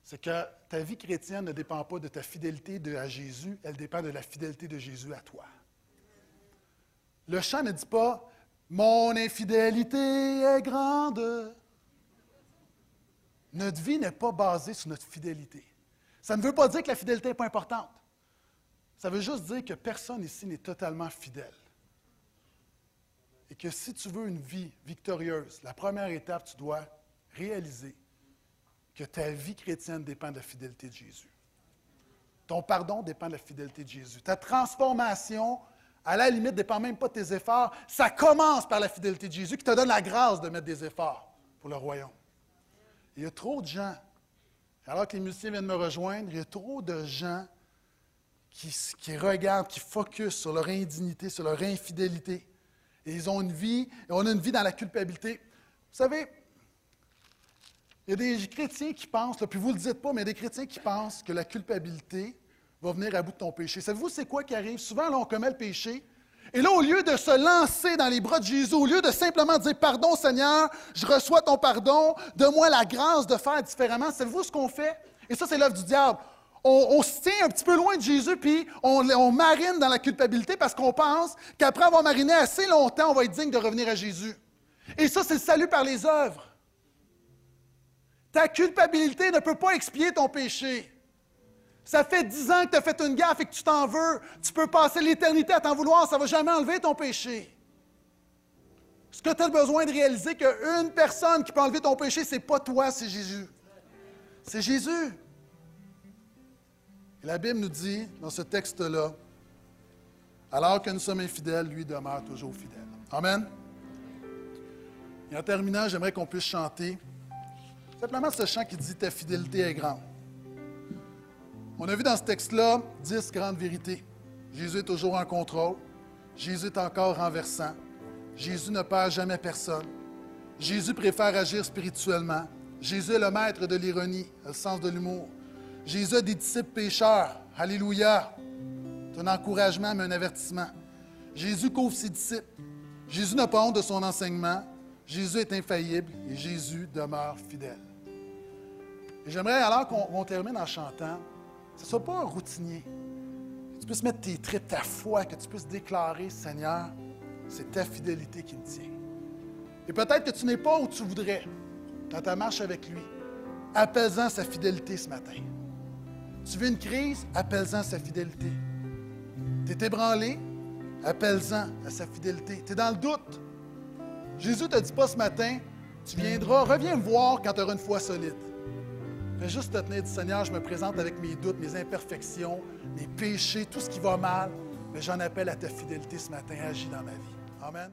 [0.03, 4.03] C'est que ta vie chrétienne ne dépend pas de ta fidélité à Jésus, elle dépend
[4.03, 5.45] de la fidélité de Jésus à toi.
[7.28, 8.24] Le chant ne dit pas
[8.70, 11.55] Mon infidélité est grande.
[13.53, 15.64] Notre vie n'est pas basée sur notre fidélité.
[16.22, 17.89] Ça ne veut pas dire que la fidélité n'est pas importante.
[18.99, 21.53] Ça veut juste dire que personne ici n'est totalement fidèle.
[23.51, 26.84] Et que si tu veux une vie victorieuse, la première étape, tu dois
[27.34, 27.94] réaliser
[28.94, 31.28] que ta vie chrétienne dépend de la fidélité de Jésus.
[32.47, 34.22] Ton pardon dépend de la fidélité de Jésus.
[34.22, 35.61] Ta transformation
[36.07, 37.74] à la limite, ne dépend même pas de tes efforts.
[37.88, 40.84] Ça commence par la fidélité de Jésus qui te donne la grâce de mettre des
[40.84, 41.28] efforts
[41.61, 42.11] pour le royaume.
[43.16, 43.94] Il y a trop de gens,
[44.86, 47.47] alors que les musiciens viennent me rejoindre, il y a trop de gens
[48.57, 52.46] qui, regardent, qui focusent sur leur indignité, sur leur infidélité.
[53.04, 55.34] Et ils ont une vie, et on a une vie dans la culpabilité.
[55.34, 56.26] Vous savez,
[58.07, 60.28] il y a des chrétiens qui pensent, puis vous ne le dites pas, mais il
[60.28, 62.36] y a des chrétiens qui pensent que la culpabilité,
[62.82, 63.80] va venir à bout de ton péché.
[63.80, 64.78] Savez-vous, c'est quoi qui arrive?
[64.78, 66.04] Souvent, là, on commet le péché.
[66.52, 69.11] Et là, au lieu de se lancer dans les bras de Jésus, au lieu de
[69.11, 74.44] simplement dire Pardon, Seigneur, je reçois ton pardon, donne-moi la grâce de faire différemment, savez-vous
[74.44, 74.96] ce qu'on fait?
[75.28, 76.18] Et ça, c'est l'œuvre du diable.
[76.68, 80.00] On, se tient un petit peu loin de Jésus, puis on, on marine dans la
[80.00, 83.86] culpabilité parce qu'on pense qu'après avoir mariné assez longtemps, on va être digne de revenir
[83.88, 84.34] à Jésus.
[84.98, 86.42] Et ça, c'est le salut par les œuvres.
[88.32, 90.92] Ta culpabilité ne peut pas expier ton péché.
[91.84, 94.20] Ça fait dix ans que tu as fait une gaffe et que tu t'en veux.
[94.42, 97.56] Tu peux passer l'éternité à t'en vouloir, ça ne va jamais enlever ton péché.
[99.12, 102.34] Ce que tu as besoin de réaliser, qu'une personne qui peut enlever ton péché, ce
[102.34, 103.46] n'est pas toi, c'est Jésus.
[104.42, 105.12] C'est Jésus.
[107.27, 109.12] La Bible nous dit, dans ce texte-là,
[110.53, 112.87] alors que nous sommes infidèles, lui demeure toujours fidèle.
[113.11, 113.45] Amen.
[115.33, 116.97] Et en terminant, j'aimerais qu'on puisse chanter
[118.01, 119.99] simplement ce chant qui dit Ta fidélité est grande.
[121.81, 124.05] On a vu dans ce texte-là dix grandes vérités.
[124.55, 125.74] Jésus est toujours en contrôle.
[126.37, 127.74] Jésus est encore renversant.
[128.37, 129.87] Jésus ne perd jamais personne.
[130.61, 132.47] Jésus préfère agir spirituellement.
[132.81, 135.29] Jésus est le maître de l'ironie, le sens de l'humour.
[135.87, 137.41] Jésus a des disciples pécheurs.
[137.57, 138.37] Alléluia.
[139.14, 140.66] C'est un encouragement, mais un avertissement.
[141.34, 142.45] Jésus couvre ses disciples.
[143.09, 144.62] Jésus n'a pas honte de son enseignement.
[145.07, 147.78] Jésus est infaillible et Jésus demeure fidèle.
[149.26, 151.18] J'aimerais alors qu'on termine en chantant
[151.76, 152.82] ce ne soit pas un routinier.
[152.82, 156.87] Que tu puisses mettre tes traits, ta foi, que tu puisses déclarer, Seigneur,
[157.49, 158.91] c'est ta fidélité qui me tient.
[159.87, 161.45] Et peut-être que tu n'es pas où tu voudrais
[162.11, 163.03] dans ta marche avec lui.
[163.74, 165.43] Appelle-en sa fidélité ce matin.
[166.51, 167.26] Tu veux une crise?
[167.34, 168.53] Appelle-en sa fidélité.
[169.66, 170.38] Tu es ébranlé?
[171.05, 172.62] Appelle-en à sa fidélité.
[172.64, 173.40] Tu es dans le doute?
[174.38, 175.59] Jésus ne te dit pas ce matin,
[176.05, 178.34] tu viendras, reviens me voir quand tu auras une foi solide.
[179.38, 182.61] Fais juste te tenir du Seigneur, je me présente avec mes doutes, mes imperfections,
[182.97, 184.51] mes péchés, tout ce qui va mal,
[184.92, 187.36] mais j'en appelle à ta fidélité ce matin, agis dans ma vie.
[187.62, 187.90] Amen.